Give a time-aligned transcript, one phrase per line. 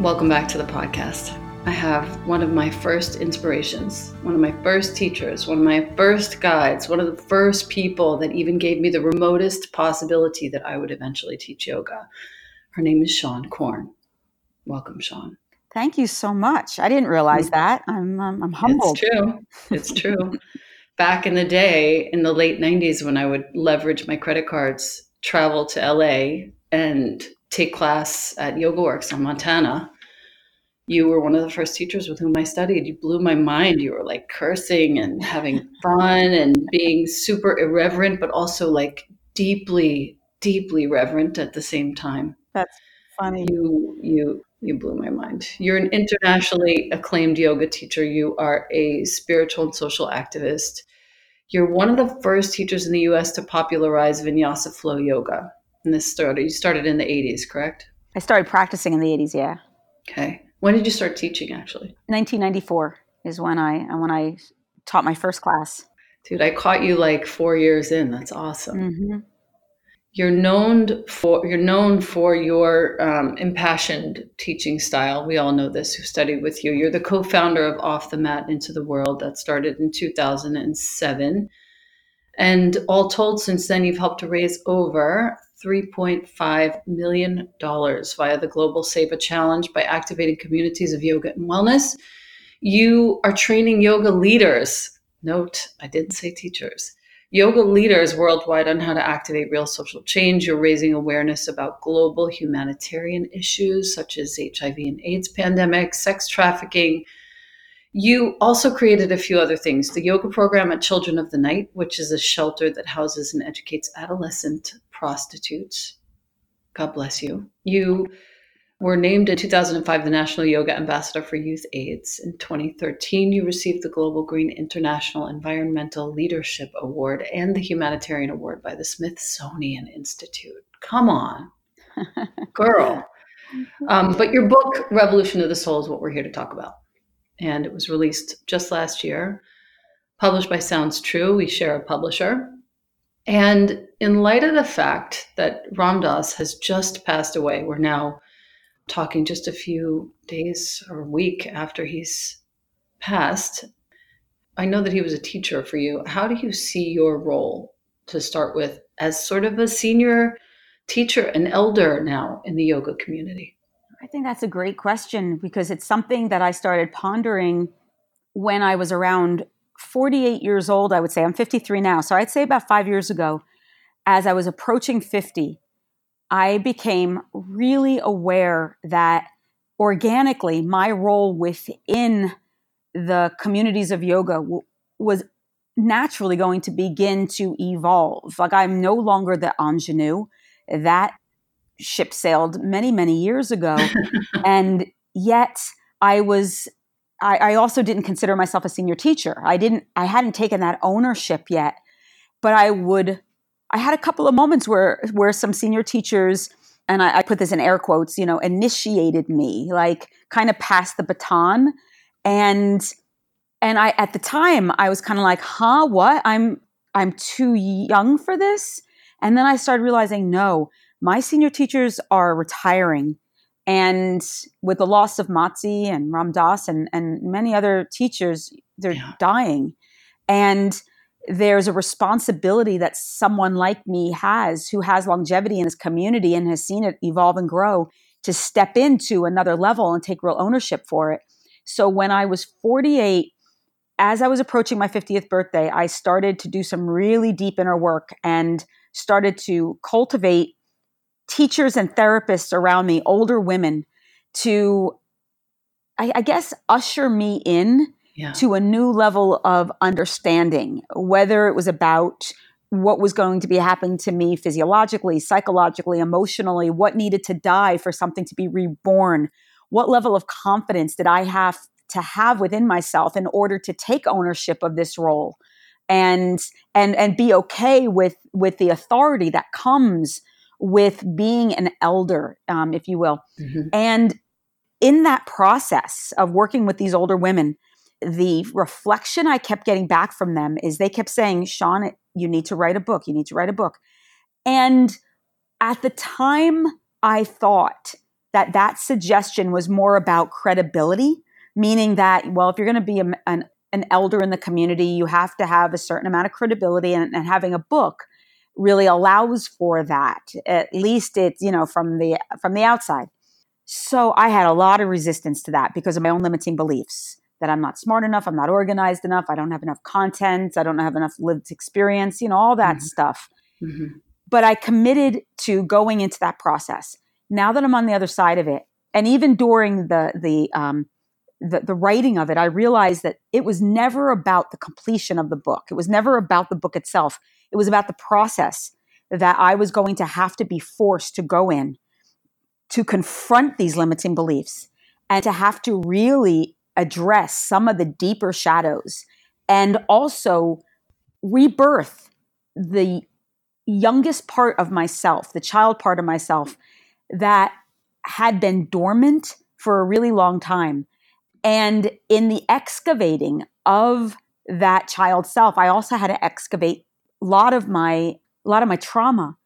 [0.00, 1.40] Welcome back to the podcast.
[1.64, 5.90] I have one of my first inspirations, one of my first teachers, one of my
[5.96, 10.66] first guides, one of the first people that even gave me the remotest possibility that
[10.66, 12.06] I would eventually teach yoga.
[12.72, 13.90] Her name is Seane Corn.
[14.66, 15.38] Welcome, Seane.
[15.72, 16.78] Thank you so much.
[16.78, 17.82] I didn't realize that.
[17.88, 18.98] I'm um, I'm humbled.
[19.00, 19.38] It's true.
[19.70, 20.38] It's true.
[20.98, 25.10] Back in the day, in the late '90s, when I would leverage my credit cards,
[25.22, 29.90] travel to LA, and take class at Yoga Works on Montana,
[30.88, 32.86] you were one of the first teachers with whom I studied.
[32.86, 33.80] You blew my mind.
[33.80, 40.18] You were like cursing and having fun and being super irreverent, but also like deeply,
[40.40, 42.36] deeply reverent at the same time.
[42.54, 42.76] That's
[43.18, 43.46] funny.
[43.50, 45.48] You you you blew my mind.
[45.58, 48.04] You're an internationally acclaimed yoga teacher.
[48.04, 50.82] You are a spiritual and social activist.
[51.48, 55.52] You're one of the first teachers in the US to popularize vinyasa flow yoga.
[55.86, 57.86] And this started you started in the 80s, correct?
[58.16, 59.58] I started practicing in the 80s, yeah.
[60.10, 60.42] Okay.
[60.58, 61.94] When did you start teaching actually?
[62.06, 64.36] 1994 is when I and when I
[64.84, 65.84] taught my first class.
[66.28, 68.10] Dude, I caught you like 4 years in.
[68.10, 68.78] That's awesome.
[68.78, 69.18] Mm-hmm.
[70.10, 75.24] You're known for you're known for your um, impassioned teaching style.
[75.24, 76.72] We all know this who studied with you.
[76.72, 81.48] You're the co-founder of Off the Mat Into the World that started in 2007.
[82.38, 88.82] And all told, since then, you've helped to raise over $3.5 million via the Global
[88.82, 91.96] Seva Challenge by activating communities of yoga and wellness.
[92.60, 94.98] You are training yoga leaders.
[95.22, 96.92] Note, I didn't say teachers.
[97.30, 100.46] Yoga leaders worldwide on how to activate real social change.
[100.46, 107.04] You're raising awareness about global humanitarian issues such as HIV and AIDS pandemic, sex trafficking,
[107.98, 111.70] you also created a few other things the yoga program at Children of the Night,
[111.72, 115.96] which is a shelter that houses and educates adolescent prostitutes.
[116.74, 117.48] God bless you.
[117.64, 118.06] You
[118.80, 122.20] were named in 2005 the National Yoga Ambassador for Youth AIDS.
[122.22, 128.62] In 2013, you received the Global Green International Environmental Leadership Award and the Humanitarian Award
[128.62, 130.66] by the Smithsonian Institute.
[130.82, 131.50] Come on,
[132.52, 133.08] girl.
[133.88, 136.74] Um, but your book, Revolution of the Soul, is what we're here to talk about
[137.40, 139.42] and it was released just last year.
[140.18, 142.50] Published by Sounds True, we share a publisher.
[143.26, 148.20] And in light of the fact that Ram Dass has just passed away, we're now
[148.88, 152.38] talking just a few days or a week after he's
[153.00, 153.64] passed.
[154.56, 156.02] I know that he was a teacher for you.
[156.06, 157.74] How do you see your role
[158.06, 160.38] to start with as sort of a senior
[160.86, 163.55] teacher, an elder now in the yoga community?
[164.02, 167.68] I think that's a great question because it's something that I started pondering
[168.34, 169.46] when I was around
[169.78, 170.92] 48 years old.
[170.92, 172.00] I would say I'm 53 now.
[172.00, 173.42] So I'd say about five years ago,
[174.04, 175.58] as I was approaching 50,
[176.30, 179.28] I became really aware that
[179.78, 182.32] organically my role within
[182.94, 184.62] the communities of yoga w-
[184.98, 185.22] was
[185.76, 188.38] naturally going to begin to evolve.
[188.38, 190.26] Like I'm no longer the ingenue.
[190.68, 191.14] That
[191.80, 193.76] ship sailed many, many years ago.
[194.44, 195.58] and yet
[196.00, 196.68] I was
[197.22, 199.40] I, I, also didn't consider myself a senior teacher.
[199.42, 201.74] I didn't I hadn't taken that ownership yet.
[202.42, 203.20] But I would
[203.70, 206.50] I had a couple of moments where where some senior teachers
[206.88, 210.58] and I, I put this in air quotes, you know, initiated me, like kind of
[210.58, 211.72] passed the baton.
[212.24, 212.82] And
[213.62, 216.22] and I at the time I was kind of like, huh, what?
[216.24, 216.60] I'm
[216.94, 218.82] I'm too young for this.
[219.22, 220.70] And then I started realizing, no,
[221.00, 223.16] my senior teachers are retiring.
[223.66, 224.26] And
[224.62, 229.14] with the loss of Matsi and Ram Dass and, and many other teachers, they're yeah.
[229.18, 229.74] dying.
[230.28, 230.80] And
[231.28, 236.48] there's a responsibility that someone like me has who has longevity in this community and
[236.48, 237.88] has seen it evolve and grow
[238.22, 241.20] to step into another level and take real ownership for it.
[241.64, 243.32] So when I was 48,
[243.98, 247.76] as I was approaching my 50th birthday, I started to do some really deep inner
[247.76, 250.55] work and started to cultivate
[251.28, 253.84] teachers and therapists around me, older women,
[254.34, 254.98] to,
[255.98, 258.32] I, I guess, usher me in yeah.
[258.34, 262.32] to a new level of understanding, whether it was about
[262.70, 267.78] what was going to be happening to me physiologically, psychologically, emotionally, what needed to die
[267.78, 269.28] for something to be reborn,
[269.70, 271.58] what level of confidence did I have
[271.90, 275.36] to have within myself in order to take ownership of this role
[275.88, 276.40] and
[276.74, 280.20] and and be okay with with the authority that comes
[280.58, 283.18] with being an elder, um, if you will.
[283.40, 283.68] Mm-hmm.
[283.72, 284.14] And
[284.80, 287.56] in that process of working with these older women,
[288.02, 292.46] the reflection I kept getting back from them is they kept saying, Seane, you need
[292.46, 293.04] to write a book.
[293.06, 293.78] You need to write a book.
[294.44, 294.96] And
[295.60, 296.66] at the time,
[297.02, 297.94] I thought
[298.32, 301.16] that that suggestion was more about credibility,
[301.54, 304.86] meaning that, well, if you're going to be a, an, an elder in the community,
[304.86, 308.04] you have to have a certain amount of credibility, and, and having a book
[308.56, 310.32] really allows for that.
[310.46, 313.08] At least it's, you know, from the from the outside.
[313.64, 317.18] So I had a lot of resistance to that because of my own limiting beliefs
[317.40, 320.62] that I'm not smart enough, I'm not organized enough, I don't have enough content, I
[320.62, 322.84] don't have enough lived experience, you know, all that mm-hmm.
[322.84, 323.28] stuff.
[323.62, 323.98] Mm-hmm.
[324.28, 326.96] But I committed to going into that process.
[327.28, 328.62] Now that I'm on the other side of it,
[328.94, 330.86] and even during the the um,
[331.40, 335.28] the, the writing of it, I realized that it was never about the completion of
[335.28, 335.64] the book.
[335.70, 337.18] It was never about the book itself.
[337.52, 338.74] It was about the process
[339.10, 341.76] that I was going to have to be forced to go in
[342.70, 344.68] to confront these limiting beliefs
[345.08, 349.04] and to have to really address some of the deeper shadows
[349.48, 350.60] and also
[351.22, 352.10] rebirth
[352.54, 353.02] the
[353.66, 356.56] youngest part of myself, the child part of myself
[357.10, 357.52] that
[358.04, 360.86] had been dormant for a really long time.
[361.42, 366.84] And in the excavating of that child self, I also had to excavate
[367.24, 369.36] lot of my a lot of my trauma.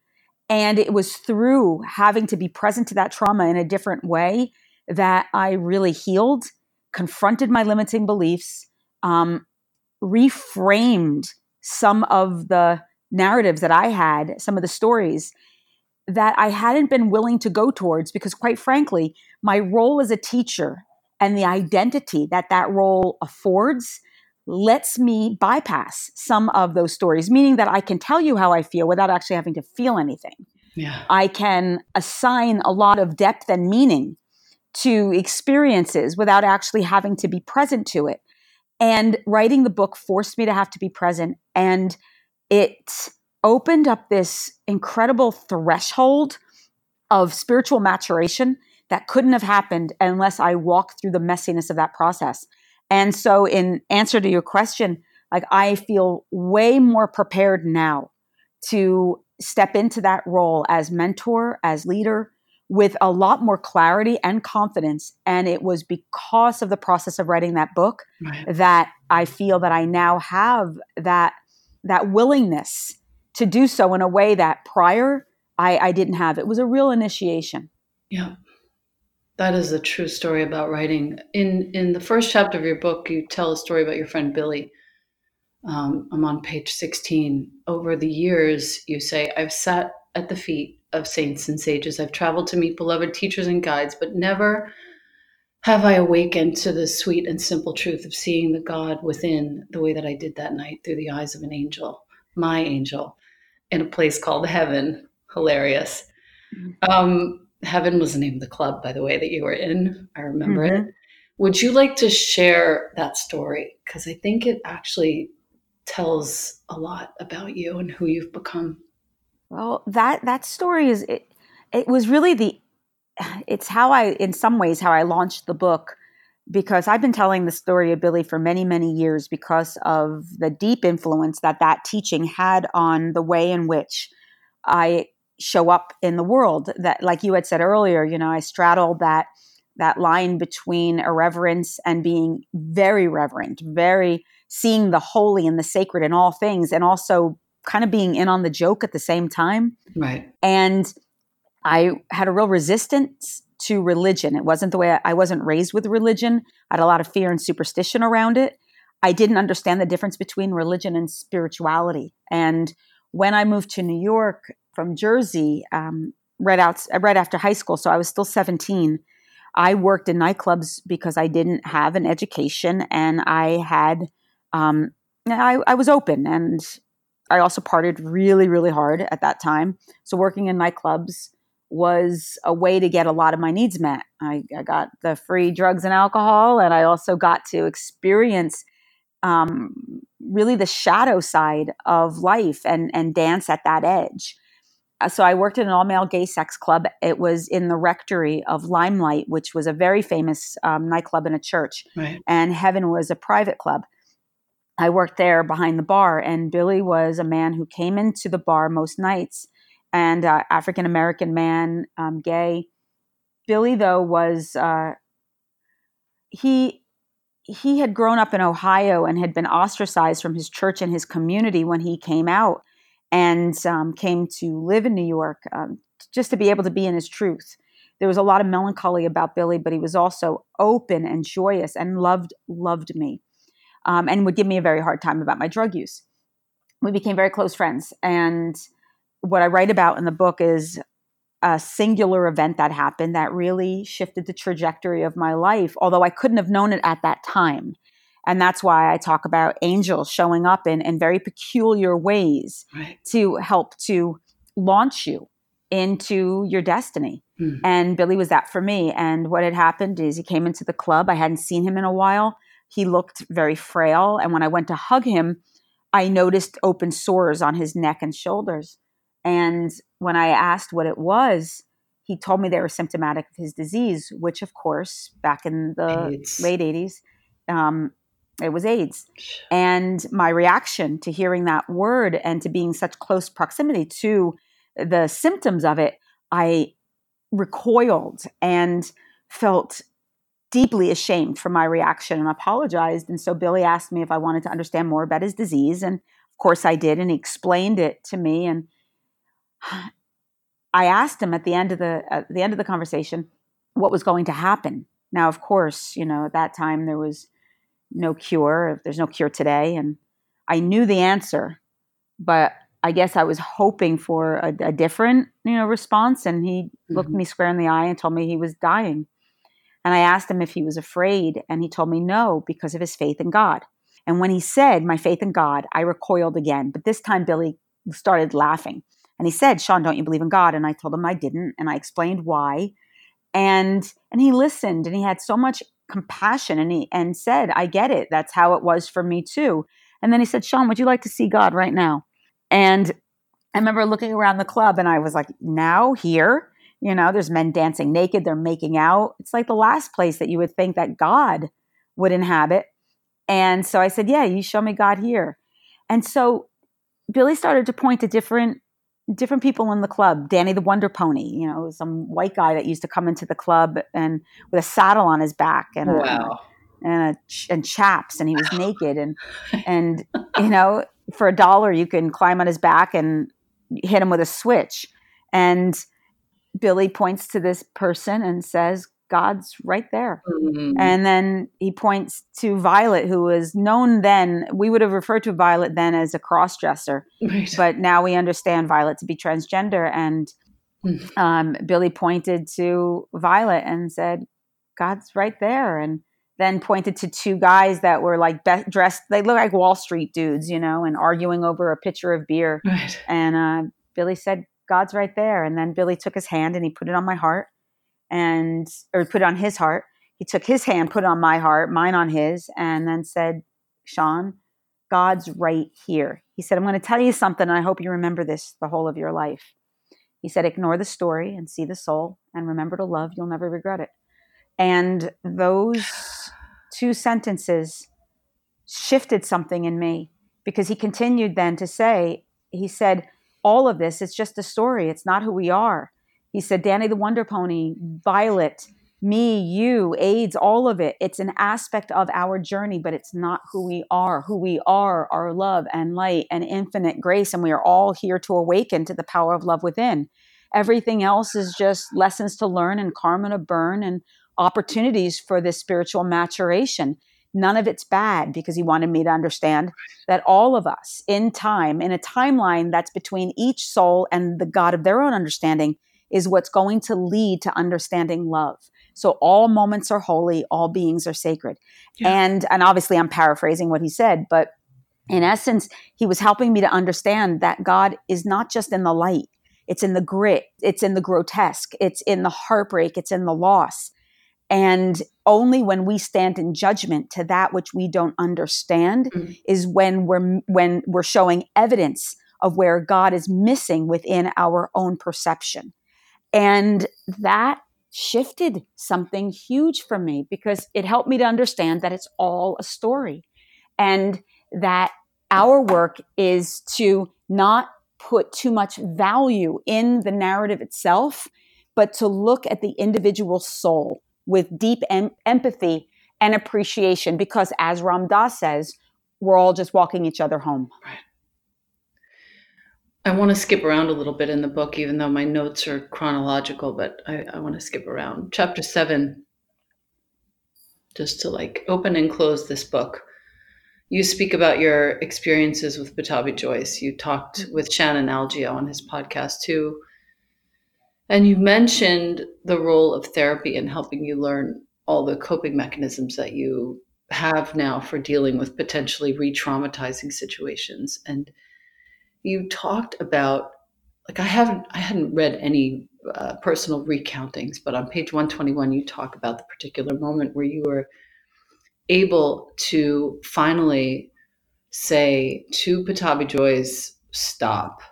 [0.49, 4.53] And it was through having to be present to that trauma in a different way
[4.89, 6.45] that I really healed,
[6.93, 8.69] confronted my limiting beliefs,
[9.03, 9.47] um,
[10.03, 11.29] reframed
[11.61, 15.33] some of the narratives that I had, some of the stories
[16.07, 20.17] that I hadn't been willing to go towards because, quite frankly, my role as a
[20.17, 20.83] teacher
[21.21, 24.01] and the identity that that role affords
[24.51, 28.63] lets me bypass some of those stories, meaning that I can tell you how I
[28.63, 30.35] feel without actually having to feel anything.
[30.75, 31.05] Yeah.
[31.09, 34.17] I can assign a lot of depth and meaning
[34.73, 38.21] to experiences without actually having to be present to it.
[38.79, 41.37] And writing the book forced me to have to be present.
[41.55, 41.97] And
[42.49, 43.09] it
[43.43, 46.39] opened up this incredible threshold
[47.11, 48.57] of spiritual maturation
[48.89, 52.47] that couldn't have happened unless I walked through the messiness of that process.
[52.91, 58.11] And so, in answer to your question, like I feel way more prepared now
[58.69, 62.33] to step into that role as mentor, as leader,
[62.69, 65.13] with a lot more clarity and confidence.
[65.27, 68.45] And it was because of the process of writing that book right.
[68.49, 71.33] that I feel that I now have that
[71.83, 72.95] that willingness
[73.35, 75.27] to do so in a way that prior
[75.59, 76.39] I, I didn't have.
[76.39, 77.71] It was a real initiation.
[78.11, 78.35] Yeah.
[79.41, 81.19] That is a true story about writing.
[81.33, 84.35] In in the first chapter of your book, you tell a story about your friend
[84.35, 84.71] Billy.
[85.67, 87.51] Um, I'm on page 16.
[87.67, 91.99] Over the years, you say, I've sat at the feet of saints and sages.
[91.99, 94.75] I've traveled to meet beloved teachers and guides, but never
[95.63, 99.81] have I awakened to the sweet and simple truth of seeing the God within the
[99.81, 102.03] way that I did that night through the eyes of an angel,
[102.35, 103.17] my angel,
[103.71, 105.09] in a place called heaven.
[105.33, 106.05] Hilarious.
[106.55, 106.93] Mm-hmm.
[106.93, 110.09] Um, Heaven was the name of the club, by the way, that you were in.
[110.17, 110.89] I remember mm-hmm.
[110.89, 110.95] it.
[111.39, 113.77] Would you like to share that story?
[113.85, 115.31] Because I think it actually
[115.87, 118.79] tells a lot about you and who you've become.
[119.49, 121.33] Well, that that story is it.
[121.73, 122.61] It was really the.
[123.47, 125.97] It's how I, in some ways, how I launched the book,
[126.51, 130.51] because I've been telling the story of Billy for many, many years because of the
[130.51, 134.09] deep influence that that teaching had on the way in which
[134.65, 135.07] I
[135.41, 138.99] show up in the world that like you had said earlier you know i straddled
[139.01, 139.27] that
[139.77, 146.05] that line between irreverence and being very reverent very seeing the holy and the sacred
[146.05, 149.29] in all things and also kind of being in on the joke at the same
[149.29, 149.77] time.
[149.97, 150.29] Right.
[150.43, 150.93] And
[151.63, 154.35] i had a real resistance to religion.
[154.35, 156.43] It wasn't the way I, I wasn't raised with religion.
[156.71, 158.59] I had a lot of fear and superstition around it.
[159.03, 162.15] I didn't understand the difference between religion and spirituality.
[162.31, 162.73] And
[163.13, 167.77] when I moved to New York from Jersey, um, right out right after high school,
[167.77, 168.99] so I was still 17.
[169.57, 174.07] I worked in nightclubs because I didn't have an education, and I had
[174.53, 174.91] um,
[175.29, 176.61] I, I was open, and
[177.31, 179.79] I also partied really, really hard at that time.
[180.05, 181.31] So working in nightclubs
[181.71, 184.03] was a way to get a lot of my needs met.
[184.21, 188.65] I, I got the free drugs and alcohol, and I also got to experience
[189.23, 189.75] um,
[190.21, 194.37] really the shadow side of life and and dance at that edge.
[195.01, 196.85] Uh, so I worked in an all male gay sex club.
[197.03, 201.35] It was in the rectory of Limelight, which was a very famous um, nightclub in
[201.35, 202.21] a church, right.
[202.27, 203.83] and Heaven was a private club.
[204.79, 208.39] I worked there behind the bar, and Billy was a man who came into the
[208.39, 209.47] bar most nights,
[209.93, 212.67] and uh, African American man, um, gay.
[213.47, 214.93] Billy though was uh,
[216.31, 216.83] he
[217.43, 221.05] he had grown up in Ohio and had been ostracized from his church and his
[221.05, 222.63] community when he came out
[223.13, 225.79] and um, came to live in New York um,
[226.13, 227.57] just to be able to be in his truth.
[227.99, 231.77] There was a lot of melancholy about Billy, but he was also open and joyous
[231.77, 233.21] and loved loved me,
[233.85, 236.03] um, and would give me a very hard time about my drug use.
[236.81, 238.57] We became very close friends, and
[239.21, 240.81] what I write about in the book is
[241.43, 246.11] a singular event that happened that really shifted the trajectory of my life, although I
[246.11, 247.75] couldn't have known it at that time.
[248.27, 252.99] And that's why I talk about angels showing up in, in very peculiar ways right.
[253.11, 254.21] to help to
[254.57, 255.29] launch you
[255.71, 257.23] into your destiny.
[257.39, 257.57] Hmm.
[257.65, 258.93] And Billy was that for me.
[258.93, 261.09] And what had happened is he came into the club.
[261.09, 262.37] I hadn't seen him in a while.
[262.69, 264.19] He looked very frail.
[264.19, 265.43] And when I went to hug him,
[265.93, 268.79] I noticed open sores on his neck and shoulders.
[269.25, 271.63] And when I asked what it was,
[272.05, 276.09] he told me they were symptomatic of his disease, which, of course, back in the
[276.13, 276.41] AIDS.
[276.41, 276.95] late 80s,
[277.49, 277.93] um,
[278.43, 279.07] it was AIDS.
[279.51, 284.37] And my reaction to hearing that word and to being such close proximity to
[284.77, 285.99] the symptoms of it,
[286.31, 286.75] I
[287.33, 288.91] recoiled and
[289.29, 289.83] felt
[290.51, 293.09] deeply ashamed for my reaction and apologized.
[293.09, 295.83] And so Billy asked me if I wanted to understand more about his disease.
[295.83, 296.99] And of course I did.
[296.99, 298.47] And he explained it to me.
[298.47, 298.69] And
[300.73, 303.29] I asked him at the end of the at the end of the conversation
[303.75, 304.87] what was going to happen.
[305.13, 307.29] Now, of course, you know, at that time there was
[307.93, 308.77] no cure.
[308.77, 309.77] if There's no cure today.
[309.77, 309.97] And
[310.49, 311.61] I knew the answer,
[312.19, 316.27] but I guess I was hoping for a, a different, you know, response.
[316.27, 316.97] And he mm-hmm.
[316.97, 319.07] looked me square in the eye and told me he was dying.
[319.85, 322.83] And I asked him if he was afraid, and he told me no, because of
[322.83, 323.63] his faith in God.
[324.07, 326.71] And when he said, My faith in God, I recoiled again.
[326.71, 327.57] But this time, Billy
[327.91, 328.83] started laughing.
[329.19, 330.55] And he said, Seane, don't you believe in God?
[330.55, 331.55] And I told him I didn't.
[331.59, 332.73] And I explained why.
[333.33, 337.67] And and he listened and he had so much compassion and he and said, I
[337.67, 338.09] get it.
[338.11, 339.67] That's how it was for me too.
[340.03, 342.05] And then he said, Seane, would you like to see God right now?
[342.51, 342.93] And
[343.55, 347.31] I remember looking around the club and I was like, now here, you know, there's
[347.31, 349.15] men dancing naked, they're making out.
[349.21, 351.51] It's like the last place that you would think that God
[351.97, 352.67] would inhabit.
[353.29, 355.39] And so I said, yeah, you show me God here.
[355.89, 356.49] And so
[357.13, 358.59] Billy started to point to different
[359.15, 360.29] different people in the club.
[360.29, 363.35] Danny the Wonder Pony, you know, some white guy that used to come into the
[363.35, 366.39] club and with a saddle on his back and wow.
[366.85, 369.17] a, and a, and chaps, and he was naked and
[369.67, 370.05] and
[370.39, 373.33] you know for a dollar you can climb on his back and
[373.85, 374.87] hit him with a switch.
[375.33, 375.79] And
[376.59, 380.23] Billy points to this person and says, God's right there.
[380.33, 380.79] Mm-hmm.
[380.79, 385.33] And then he points to Violet, who was known then, we would have referred to
[385.33, 387.07] Violet then as a cross dresser.
[387.21, 387.53] Right.
[387.57, 389.91] But now we understand Violet to be transgender.
[389.93, 390.29] And
[390.87, 391.19] mm.
[391.19, 394.21] um, Billy pointed to Violet and said,
[394.79, 395.79] God's right there.
[395.79, 396.01] And
[396.39, 400.15] then pointed to two guys that were like be- dressed, they look like Wall Street
[400.15, 402.63] dudes, you know, and arguing over a pitcher of beer.
[402.65, 403.03] Right.
[403.09, 405.45] And uh, Billy said, God's right there.
[405.45, 407.49] And then Billy took his hand and he put it on my heart
[408.11, 409.85] and, or put it on his heart.
[410.19, 413.43] He took his hand, put it on my heart, mine on his, and then said,
[413.87, 414.35] Seane,
[414.91, 416.23] God's right here.
[416.37, 418.69] He said, I'm going to tell you something, and I hope you remember this the
[418.69, 419.55] whole of your life.
[420.21, 423.13] He said, Ignore the story and see the soul, and remember to love.
[423.17, 423.89] You'll never regret it.
[424.59, 426.31] And those
[426.73, 427.89] two sentences
[428.67, 430.11] shifted something in me
[430.45, 433.09] because he continued then to say, he said,
[433.43, 434.89] all of this, it's just a story.
[434.89, 435.93] It's not who we are.
[436.33, 438.67] He said, Danny the Wonder Pony, Violet,
[439.03, 440.97] me, you, AIDS, all of it.
[441.01, 444.23] It's an aspect of our journey, but it's not who we are.
[444.23, 447.33] Who we are, our love and light and infinite grace.
[447.33, 450.09] And we are all here to awaken to the power of love within.
[450.55, 454.03] Everything else is just lessons to learn and karma to burn and
[454.37, 456.97] opportunities for this spiritual maturation.
[457.33, 459.71] None of it's bad because he wanted me to understand
[460.09, 464.47] that all of us in time, in a timeline that's between each soul and the
[464.47, 465.77] God of their own understanding,
[466.11, 468.59] is what's going to lead to understanding love.
[468.95, 471.59] So all moments are holy, all beings are sacred.
[471.99, 472.09] Yeah.
[472.09, 474.51] And and obviously I'm paraphrasing what he said, but
[475.09, 478.95] in essence, he was helping me to understand that God is not just in the
[478.95, 479.27] light.
[479.67, 483.35] It's in the grit, it's in the grotesque, it's in the heartbreak, it's in the
[483.35, 483.93] loss.
[484.49, 489.33] And only when we stand in judgment to that which we don't understand mm-hmm.
[489.47, 494.97] is when we're when we're showing evidence of where God is missing within our own
[494.97, 495.73] perception.
[496.33, 496.87] And
[497.19, 502.57] that shifted something huge for me because it helped me to understand that it's all
[502.61, 503.25] a story
[503.79, 504.93] and that
[505.31, 511.29] our work is to not put too much value in the narrative itself,
[511.75, 515.89] but to look at the individual soul with deep em- empathy
[516.21, 518.75] and appreciation because as Ram Dass says,
[519.21, 520.69] we're all just walking each other home.
[520.85, 520.99] Right.
[523.05, 525.67] I want to skip around a little bit in the book, even though my notes
[525.67, 528.33] are chronological, but I, I want to skip around.
[528.33, 529.25] Chapter seven,
[530.95, 533.03] just to like open and close this book.
[533.89, 536.81] you speak about your experiences with Pattabhi Jois.
[536.81, 537.55] You talked mm-hmm.
[537.55, 539.81] with Shannon Algeo on his podcast too.
[541.09, 546.17] And you mentioned the role of therapy in helping you learn all the coping mechanisms
[546.17, 551.01] that you have now for dealing with potentially re traumatizing situations.
[551.07, 551.31] And
[552.23, 553.51] you talked about,
[554.09, 558.85] like, I haven't, I hadn't read any uh, personal recountings, but on page 121, you
[558.85, 560.89] talk about the particular moment where you were
[561.89, 564.11] able to finally
[564.71, 567.83] say to Pattabhi Jois, stop.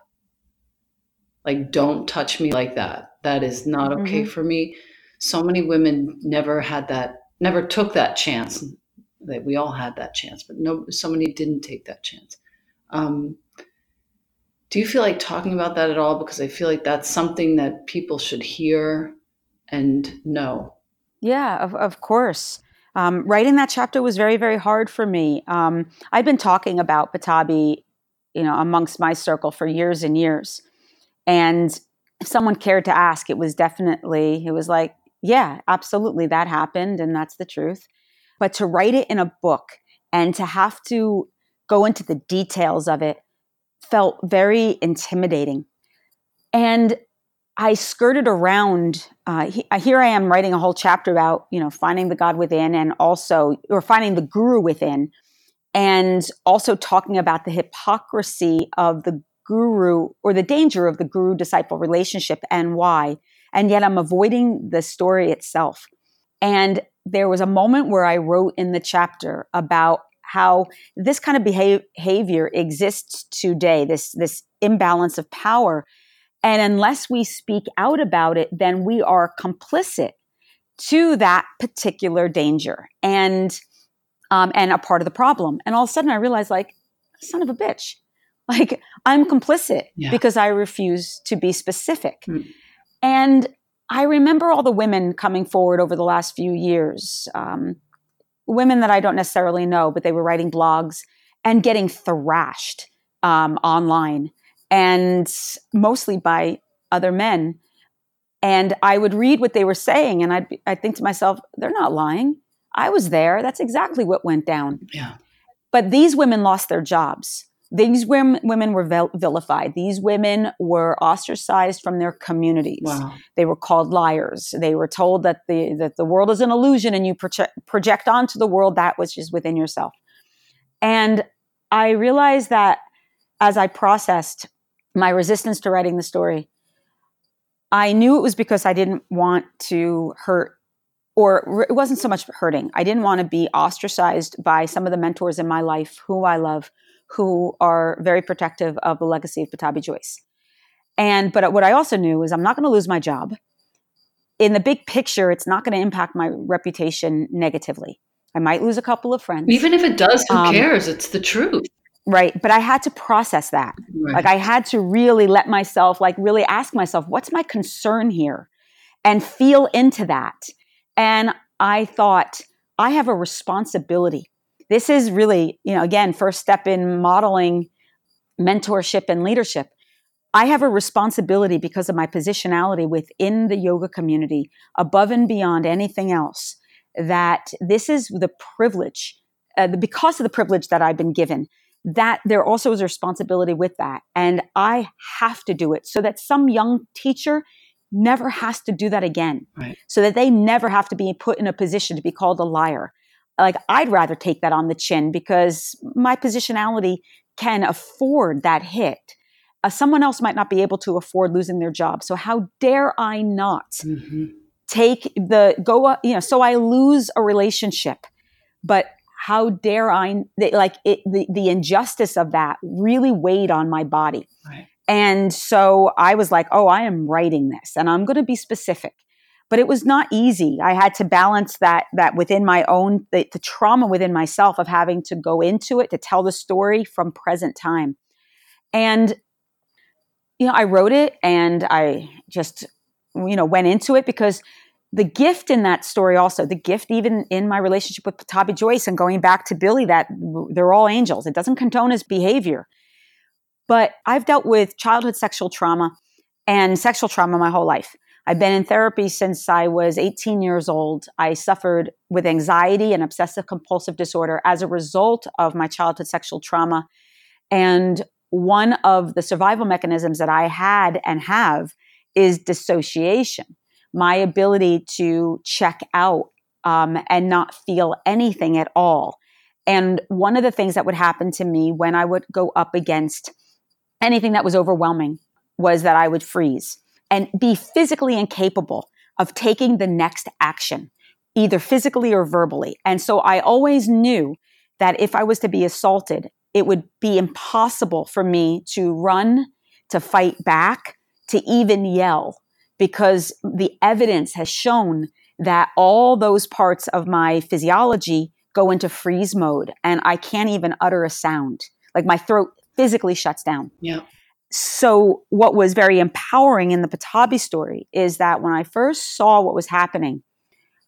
[1.45, 3.13] Like, don't touch me like that.
[3.23, 4.31] That is not okay mm-hmm.
[4.31, 4.77] for me.
[5.19, 8.65] So many women never had that, never took that chance.
[9.23, 12.37] That we all had that chance, but no, so many didn't take that chance.
[12.91, 13.37] Um,
[14.71, 16.19] do you feel like talking about that at all?
[16.19, 19.15] Because I feel like that's something that people should hear
[19.69, 20.75] and know.
[21.21, 22.61] Yeah, of, of course.
[22.95, 25.43] Um, writing that chapter was very, very hard for me.
[25.47, 27.85] Um, I've been talking about Pattabhi,
[28.35, 30.63] you know, amongst my circle for years and years.
[31.27, 31.79] And
[32.21, 37.01] if someone cared to ask, it was definitely, it was like, yeah, absolutely, that happened,
[37.01, 37.87] and that's the truth.
[38.39, 39.79] But to write it in a book
[40.13, 41.29] and to have to
[41.69, 43.19] go into the details of it
[43.91, 45.65] felt very intimidating.
[46.53, 46.99] And
[47.57, 49.09] I skirted around.
[49.27, 52.15] Uh, he, uh, here I am writing a whole chapter about you know finding the
[52.15, 55.11] God within, and also or finding the guru within,
[55.75, 61.35] and also talking about the hypocrisy of the guru or the danger of the guru
[61.35, 63.17] disciple relationship and why.
[63.53, 65.87] And yet I'm avoiding the story itself.
[66.41, 71.37] And there was a moment where I wrote in the chapter about how this kind
[71.37, 73.85] of behavior exists today.
[73.85, 75.85] This this imbalance of power
[76.43, 80.13] and unless we speak out about it, then we are complicit
[80.79, 83.59] to that particular danger and
[84.31, 85.59] um, and a part of the problem.
[85.65, 86.75] And all of a sudden, I realized, like,
[87.21, 87.95] son of a bitch,
[88.49, 90.11] like I'm complicit yeah.
[90.11, 92.23] because I refuse to be specific.
[92.29, 92.47] Mm.
[93.03, 93.49] And
[93.91, 97.77] I remember all the women coming forward over the last few years, um,
[98.49, 101.03] women that I don't necessarily know, but they were writing blogs
[101.45, 102.89] and getting thrashed
[103.23, 104.31] um, online
[104.71, 105.33] and
[105.73, 107.59] mostly by other men.
[108.43, 111.71] And I would read what they were saying, and I'd, I'd think to myself, they're
[111.71, 112.37] not lying.
[112.75, 113.43] I was there.
[113.43, 114.87] That's exactly what went down.
[114.93, 115.15] Yeah.
[115.73, 117.47] But these women lost their jobs.
[117.71, 119.75] These women, women were vilified.
[119.75, 122.81] These women were ostracized from their communities.
[122.83, 123.15] Wow.
[123.37, 124.55] They were called liars.
[124.59, 128.09] They were told that the that the world is an illusion, and you project, project
[128.09, 129.93] onto the world that which is within yourself.
[130.81, 131.25] And
[131.71, 132.79] I realized that
[133.41, 134.49] as I processed
[134.95, 136.49] my resistance to writing the story,
[137.71, 140.53] I knew it was because I didn't want to hurt,
[141.17, 142.71] or it wasn't so much hurting.
[142.73, 146.25] I didn't want to be ostracized by some of the mentors in my life who
[146.25, 146.71] I love,
[147.11, 150.19] who are very protective of the legacy of Pattabhi Jois.
[150.97, 153.35] And but what I also knew is I'm not going to lose my job.
[154.39, 158.01] In the big picture, it's not going to impact my reputation negatively.
[158.35, 159.47] I might lose a couple of friends.
[159.49, 160.87] Even if it does, who um, cares?
[160.87, 161.65] It's the truth
[162.09, 164.15] right but i had to process that right.
[164.15, 168.49] like i had to really let myself like really ask myself what's my concern here
[169.05, 170.49] and feel into that
[170.97, 172.41] and i thought
[172.79, 174.31] i have a responsibility
[174.71, 177.69] this is really you know again first step in modeling
[178.41, 179.69] mentorship and leadership
[180.35, 185.67] i have a responsibility because of my positionality within the yoga community above and beyond
[185.67, 186.57] anything else
[186.97, 189.19] that this is the privilege
[189.57, 191.47] uh, because of the privilege that i've been given
[191.85, 194.03] that there also is a responsibility with that.
[194.15, 194.89] And I
[195.21, 197.45] have to do it so that some young teacher
[197.91, 199.47] never has to do that again.
[199.57, 199.79] Right.
[199.89, 202.45] So that they never have to be put in a position to be called a
[202.45, 202.93] liar.
[203.39, 206.99] Like I'd rather take that on the chin because my positionality
[207.37, 208.99] can afford that hit.
[209.65, 212.03] Uh, someone else might not be able to afford losing their job.
[212.03, 214.27] So how dare I not mm-hmm.
[214.69, 218.07] take the go, you know, so I lose a relationship,
[218.63, 218.87] but
[219.19, 224.29] how dare I, like it, the, the injustice of that really weighed on my body.
[224.49, 224.69] Right.
[224.87, 228.37] And so I was like, oh, I am writing this and I'm going to be
[228.37, 228.95] specific.
[229.51, 230.59] But it was not easy.
[230.63, 234.67] I had to balance that, that within my own, the, the trauma within myself of
[234.67, 237.97] having to go into it to tell the story from present time.
[238.75, 239.15] And,
[240.39, 242.67] you know, I wrote it and I just,
[243.15, 244.43] you know, went into it because
[244.93, 248.87] the gift in that story also the gift even in my relationship with Pattabhi Jois
[248.87, 250.07] and going back to Billy that
[250.51, 252.67] they're all angels it doesn't condone his behavior
[253.67, 255.93] but I've dealt with childhood sexual trauma
[256.47, 257.95] and sexual trauma my whole life
[258.29, 261.07] I've been in therapy since I was 18 years old.
[261.17, 266.39] I suffered with anxiety and obsessive compulsive disorder as a result of my childhood sexual
[266.39, 266.87] trauma.
[267.51, 271.73] And one of the survival mechanisms that I had and have
[272.15, 273.47] is dissociation,
[273.95, 276.25] my ability to check out
[276.65, 279.17] um, and not feel anything at all.
[279.67, 282.75] And one of the things that would happen to me when I would go up
[282.75, 283.33] against
[284.03, 285.19] anything that was overwhelming
[285.57, 286.77] was that I would freeze
[287.11, 290.91] and be physically incapable of taking the next action,
[291.35, 292.77] either physically or verbally.
[292.85, 294.37] And so I always knew
[294.79, 299.47] that if I was to be assaulted, it would be impossible for me to run,
[299.91, 300.97] to fight back,
[301.29, 302.41] to even yell,
[302.79, 309.35] because the evidence has shown that all those parts of my physiology go into freeze
[309.35, 311.61] mode and I can't even utter a sound.
[311.95, 313.71] Like my throat physically shuts down.
[313.81, 314.01] Yeah
[314.51, 319.41] so what was very empowering in the Pattabhi story is that when I first saw
[319.41, 320.23] what was happening,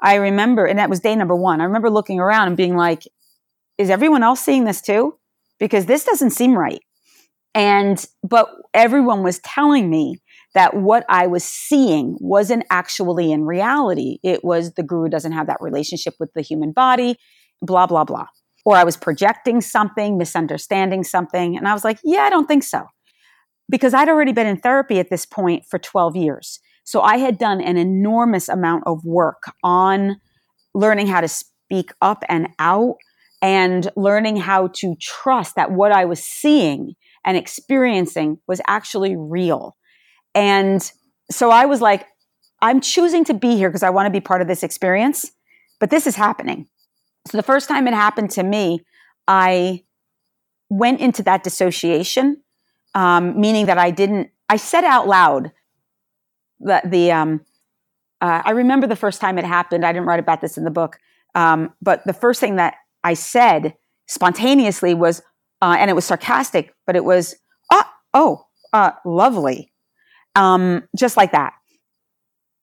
[0.01, 3.03] I remember, and that was day number one, I remember looking around and being like,
[3.77, 5.18] is everyone else seeing this too?
[5.59, 6.81] Because this doesn't seem right.
[7.55, 10.16] And, but everyone was telling me
[10.55, 14.18] that what I was seeing wasn't actually in reality.
[14.23, 17.16] It was the guru doesn't have that relationship with the human body,
[17.61, 18.27] blah, blah, blah.
[18.64, 21.57] Or I was projecting something, misunderstanding something.
[21.57, 22.87] And I was like, yeah, I don't think so
[23.70, 26.61] because I'd already been in therapy at this point for 12 years.
[26.85, 30.16] So I had done an enormous amount of work on
[30.74, 32.96] learning how to speak up and out
[33.40, 39.76] and learning how to trust that what I was seeing and experiencing was actually real.
[40.35, 40.83] And
[41.30, 42.06] so I was like,
[42.61, 45.30] I'm choosing to be here because I want to be part of this experience,
[45.78, 46.66] but this is happening.
[47.28, 48.80] So the first time it happened to me,
[49.28, 49.85] I
[50.68, 52.42] went into that dissociation
[52.94, 54.31] um, meaning that I didn't.
[54.48, 55.53] I said out loud
[56.61, 57.12] that the.
[57.12, 57.40] Um,
[58.20, 59.85] uh, I remember the first time it happened.
[59.85, 60.98] I didn't write about this in the book,
[61.35, 63.74] um, but the first thing that I said
[64.09, 65.22] spontaneously was,
[65.62, 67.35] uh, and it was sarcastic, but it was,
[67.72, 69.72] oh, oh, uh, lovely,
[70.35, 71.55] um, just like that.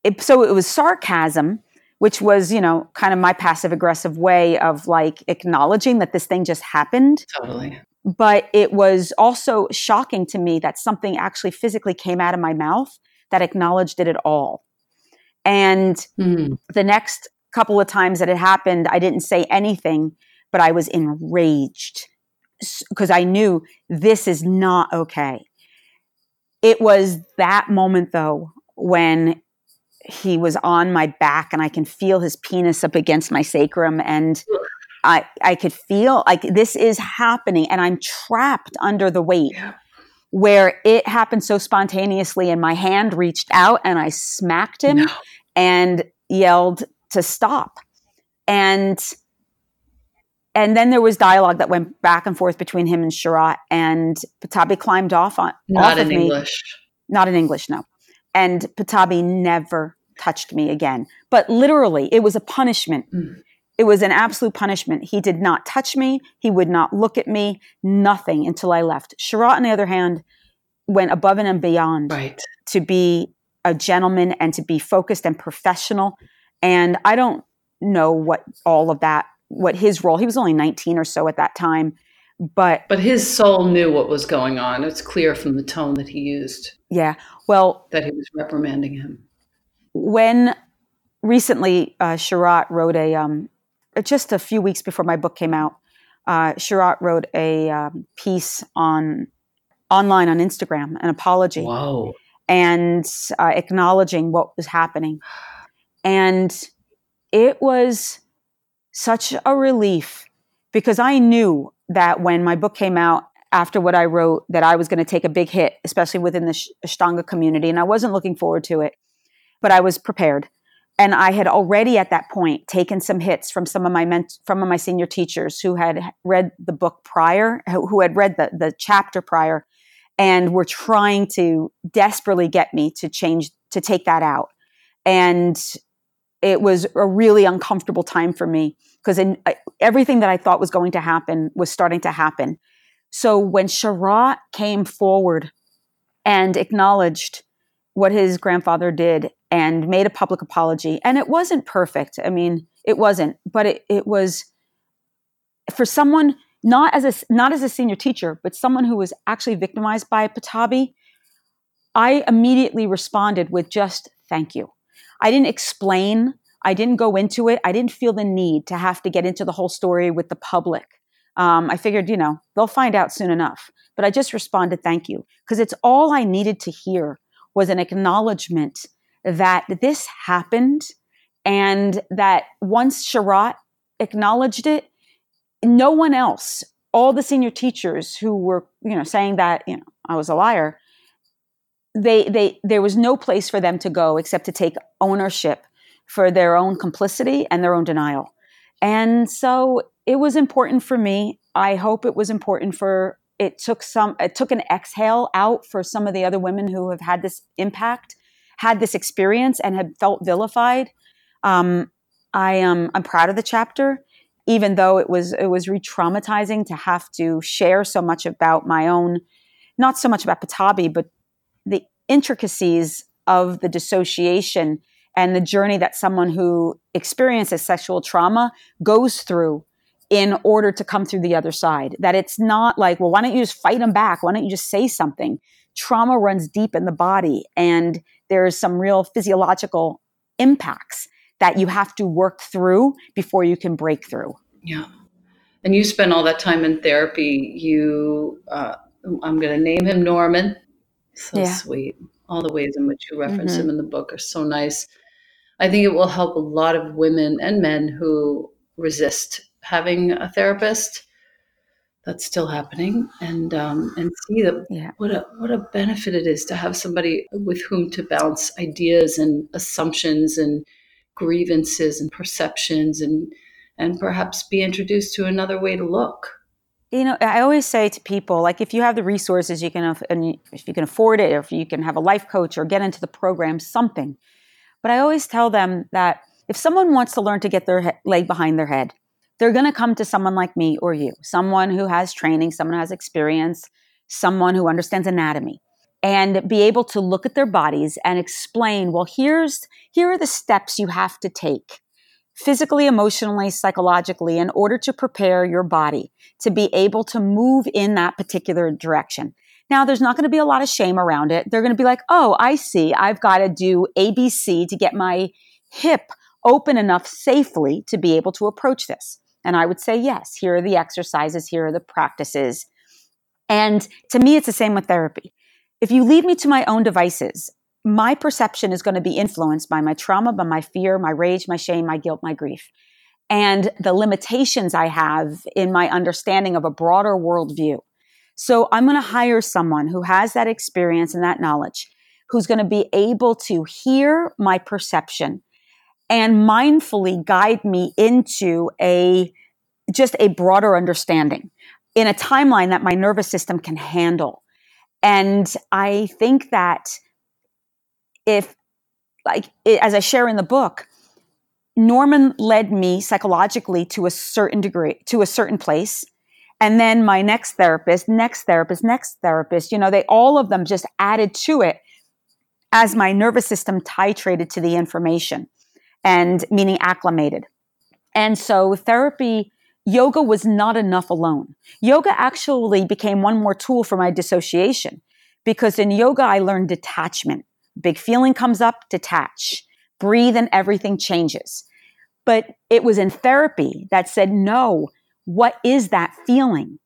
[0.03, 1.59] It, so it was sarcasm,
[1.97, 6.27] which was, you know, kind of my passive aggressive way of like acknowledging that this
[6.27, 7.25] thing just happened.
[7.41, 12.39] Totally but it was also shocking to me that something actually physically came out of
[12.39, 12.97] my mouth
[13.31, 14.63] that acknowledged it at all.
[15.43, 16.57] And mm.
[16.73, 20.13] the next couple of times that it happened, I didn't say anything,
[20.53, 22.07] but I was enraged
[22.89, 25.43] because I knew this is not okay.
[26.61, 29.41] It was that moment, though, when
[30.05, 33.99] he was on my back and I can feel his penis up against my sacrum
[33.99, 34.41] and
[35.07, 39.73] I, I could feel like this is happening and I'm trapped under the weight yeah.
[40.31, 45.07] where it happened so spontaneously and my hand reached out and I smacked him no.
[45.55, 47.77] and yelled to stop.
[48.47, 49.01] And
[50.53, 54.17] and then there was dialogue that went back and forth between him and Sharath and
[54.41, 56.63] Pattabhi climbed off on not off in of English.
[57.09, 57.15] Me.
[57.15, 57.83] Not in English, no.
[58.33, 61.05] And Pattabhi never touched me again.
[61.29, 63.05] But literally, it was a punishment.
[63.13, 63.43] Mm
[63.77, 65.03] it was an absolute punishment.
[65.03, 66.19] He did not touch me.
[66.39, 69.13] He would not look at me, nothing until I left.
[69.19, 70.23] Sharath, on the other hand,
[70.87, 72.41] went above and beyond right.
[72.67, 76.17] to be a gentleman and to be focused and professional.
[76.61, 77.43] And I don't
[77.81, 81.37] know what all of that, what his role, he was only 19 or so at
[81.37, 81.93] that time.
[82.39, 84.83] But but his soul knew what was going on.
[84.83, 86.73] It's clear from the tone that he used.
[86.91, 87.15] Yeah.
[87.47, 89.23] Well, that he was reprimanding him.
[89.93, 90.53] When
[91.23, 93.49] recently uh, Sharath wrote a um,
[94.01, 95.77] just a few weeks before my book came out,
[96.25, 96.53] uh,
[97.01, 99.27] wrote a um, piece on
[99.89, 102.13] online on Instagram, an apology, wow.
[102.47, 103.05] and
[103.39, 105.19] uh, acknowledging what was happening,
[106.03, 106.69] and
[107.31, 108.19] it was
[108.91, 110.25] such a relief
[110.73, 114.75] because I knew that when my book came out after what I wrote, that I
[114.75, 118.11] was going to take a big hit, especially within the Ashtanga community, and I wasn't
[118.11, 118.95] looking forward to it,
[119.61, 120.49] but I was prepared
[120.99, 124.39] and I had already at that point taken some hits from some of my ment-
[124.45, 128.73] from my senior teachers who had read the book prior, who had read the the
[128.77, 129.65] chapter prior,
[130.17, 134.49] and were trying to desperately get me to change to take that out.
[135.05, 135.61] And
[136.41, 139.19] it was a really uncomfortable time for me because
[139.79, 142.57] everything that I thought was going to happen was starting to happen.
[143.09, 145.51] So when Sharath came forward
[146.25, 147.43] and acknowledged
[147.93, 150.99] what his grandfather did and made a public apology.
[151.03, 152.19] And it wasn't perfect.
[152.23, 154.45] I mean, it wasn't, but it, it was
[155.73, 159.55] for someone not as a not as a senior teacher, but someone who was actually
[159.55, 160.93] victimized by Pattabhi.
[161.95, 164.69] I immediately responded with just thank you.
[165.21, 166.33] I didn't explain.
[166.63, 167.59] I didn't go into it.
[167.63, 170.35] I didn't feel the need to have to get into the whole story with the
[170.35, 170.85] public.
[171.37, 173.69] Um, I figured, you know, they'll find out soon enough.
[173.95, 177.19] But I just responded, thank you, because it's all I needed to hear
[177.55, 178.85] was an acknowledgement
[179.27, 180.87] that this happened
[181.45, 183.55] and that once Sharath
[183.99, 184.89] acknowledged it,
[185.63, 186.63] no one else,
[186.93, 190.35] all the senior teachers who were, you know, saying that, you know, I was a
[190.35, 190.79] liar,
[191.95, 195.65] they they there was no place for them to go except to take ownership
[196.05, 198.33] for their own complicity and their own denial.
[198.81, 201.39] And so it was important for me.
[201.55, 205.83] I hope it was important for it took some it took an exhale out for
[205.83, 208.15] some of the other women who have had this impact,
[208.57, 210.89] had this experience and had felt vilified.
[211.43, 211.91] Um,
[212.33, 214.03] I am I'm proud of the chapter,
[214.45, 218.87] even though it was it was re-traumatizing to have to share so much about my
[218.87, 219.21] own,
[219.77, 221.07] not so much about Pattabhi, but
[221.65, 224.79] the intricacies of the dissociation
[225.15, 228.51] and the journey that someone who experiences sexual trauma
[228.83, 229.65] goes through
[230.09, 231.95] in order to come through the other side.
[231.99, 234.23] That it's not like, well, why don't you just fight them back?
[234.23, 235.39] Why don't you just say something?
[235.75, 240.01] Trauma runs deep in the body, and there's some real physiological
[240.39, 241.07] impacts
[241.39, 244.33] that you have to work through before you can break through.
[244.63, 244.85] Yeah.
[245.63, 247.53] And you spend all that time in therapy.
[247.55, 248.75] You, uh,
[249.23, 250.55] I'm going to name him Norman.
[251.13, 251.53] So yeah.
[251.53, 251.95] sweet.
[252.29, 253.61] All the ways in which you reference mm-hmm.
[253.61, 254.87] him in the book are so nice.
[255.59, 260.29] I think it will help a lot of women and men who resist having a
[260.29, 261.03] therapist.
[262.07, 264.91] That's still happening, and um, and see that yeah.
[264.95, 269.17] what a what a benefit it is to have somebody with whom to bounce ideas
[269.17, 270.65] and assumptions and
[271.17, 273.31] grievances and perceptions and
[273.77, 276.39] and perhaps be introduced to another way to look
[276.91, 279.95] you know i always say to people like if you have the resources you can
[280.51, 282.81] if you can afford it or if you can have a life coach or get
[282.81, 284.15] into the program something
[284.81, 287.89] but i always tell them that if someone wants to learn to get their he-
[288.05, 288.93] leg behind their head
[289.39, 292.73] they're going to come to someone like me or you someone who has training someone
[292.73, 293.63] who has experience
[294.07, 295.61] someone who understands anatomy
[296.03, 300.27] and be able to look at their bodies and explain well here's here are the
[300.27, 301.81] steps you have to take
[302.37, 307.95] physically emotionally psychologically in order to prepare your body to be able to move in
[307.95, 309.33] that particular direction.
[309.71, 311.49] Now there's not going to be a lot of shame around it.
[311.49, 312.93] They're going to be like oh i see.
[312.93, 315.29] I've got to do abc to get my
[315.71, 316.11] hip
[316.45, 320.55] open enough safely to be able to approach this and i would say yes here
[320.55, 322.65] are the exercises here are the practices.
[323.49, 325.33] And to me it's the same with therapy.
[325.79, 327.49] If you leave me to my own devices,
[327.85, 331.45] my perception is going to be influenced by my trauma, by my fear, my rage,
[331.47, 332.69] my shame, my guilt, my grief,
[333.29, 337.79] and the limitations I have in my understanding of a broader worldview.
[338.35, 341.89] So I'm going to hire someone who has that experience and that knowledge,
[342.29, 345.41] who's going to be able to hear my perception
[346.09, 349.31] and mindfully guide me into a
[349.91, 351.49] just a broader understanding
[351.95, 354.43] in a timeline that my nervous system can handle.
[355.01, 356.89] And I think that
[358.25, 358.55] if,
[359.25, 360.87] like, it, as I share in the book,
[361.75, 366.03] Norman led me psychologically to a certain degree, to a certain place.
[366.59, 370.65] And then my next therapist, next therapist, next therapist, you know, they all of them
[370.65, 371.77] just added to it
[372.71, 375.47] as my nervous system titrated to the information
[376.07, 377.43] and meaning acclimated.
[378.15, 379.51] And so therapy
[379.85, 381.53] yoga was not enough alone.
[381.81, 385.01] Yoga actually became one more tool for my dissociation
[385.43, 387.45] because in yoga, I learned detachment.
[387.79, 389.65] Big feeling comes up, detach,
[389.99, 391.65] breathe, and everything changes.
[392.25, 394.87] But it was in therapy that said, no,
[395.25, 396.79] what is that feeling?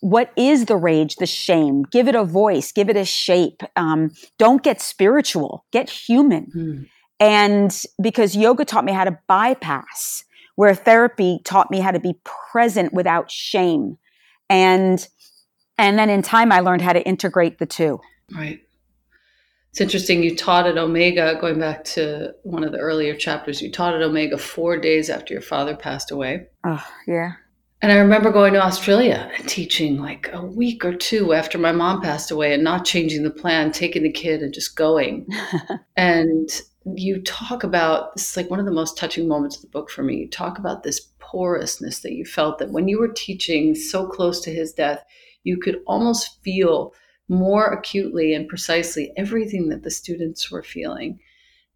[0.00, 1.84] What is the rage, the shame?
[1.90, 3.62] Give it a voice, give it a shape.
[3.74, 6.52] Um, don't get spiritual, get human.
[6.54, 6.86] Mm.
[7.18, 10.24] And because yoga taught me how to bypass
[10.56, 13.98] where therapy taught me how to be present without shame.
[14.50, 15.06] And
[15.78, 18.00] and then in time I learned how to integrate the two.
[18.34, 18.60] Right.
[19.70, 23.70] It's interesting you taught at Omega going back to one of the earlier chapters you
[23.70, 26.46] taught at Omega 4 days after your father passed away.
[26.64, 27.32] Oh, yeah.
[27.82, 31.72] And I remember going to Australia and teaching like a week or two after my
[31.72, 35.26] mom passed away and not changing the plan, taking the kid and just going.
[35.96, 36.48] and
[36.94, 39.90] you talk about this is like one of the most touching moments of the book
[39.90, 40.16] for me.
[40.16, 44.40] You talk about this porousness that you felt that when you were teaching so close
[44.42, 45.04] to his death,
[45.42, 46.92] you could almost feel
[47.28, 51.18] more acutely and precisely everything that the students were feeling.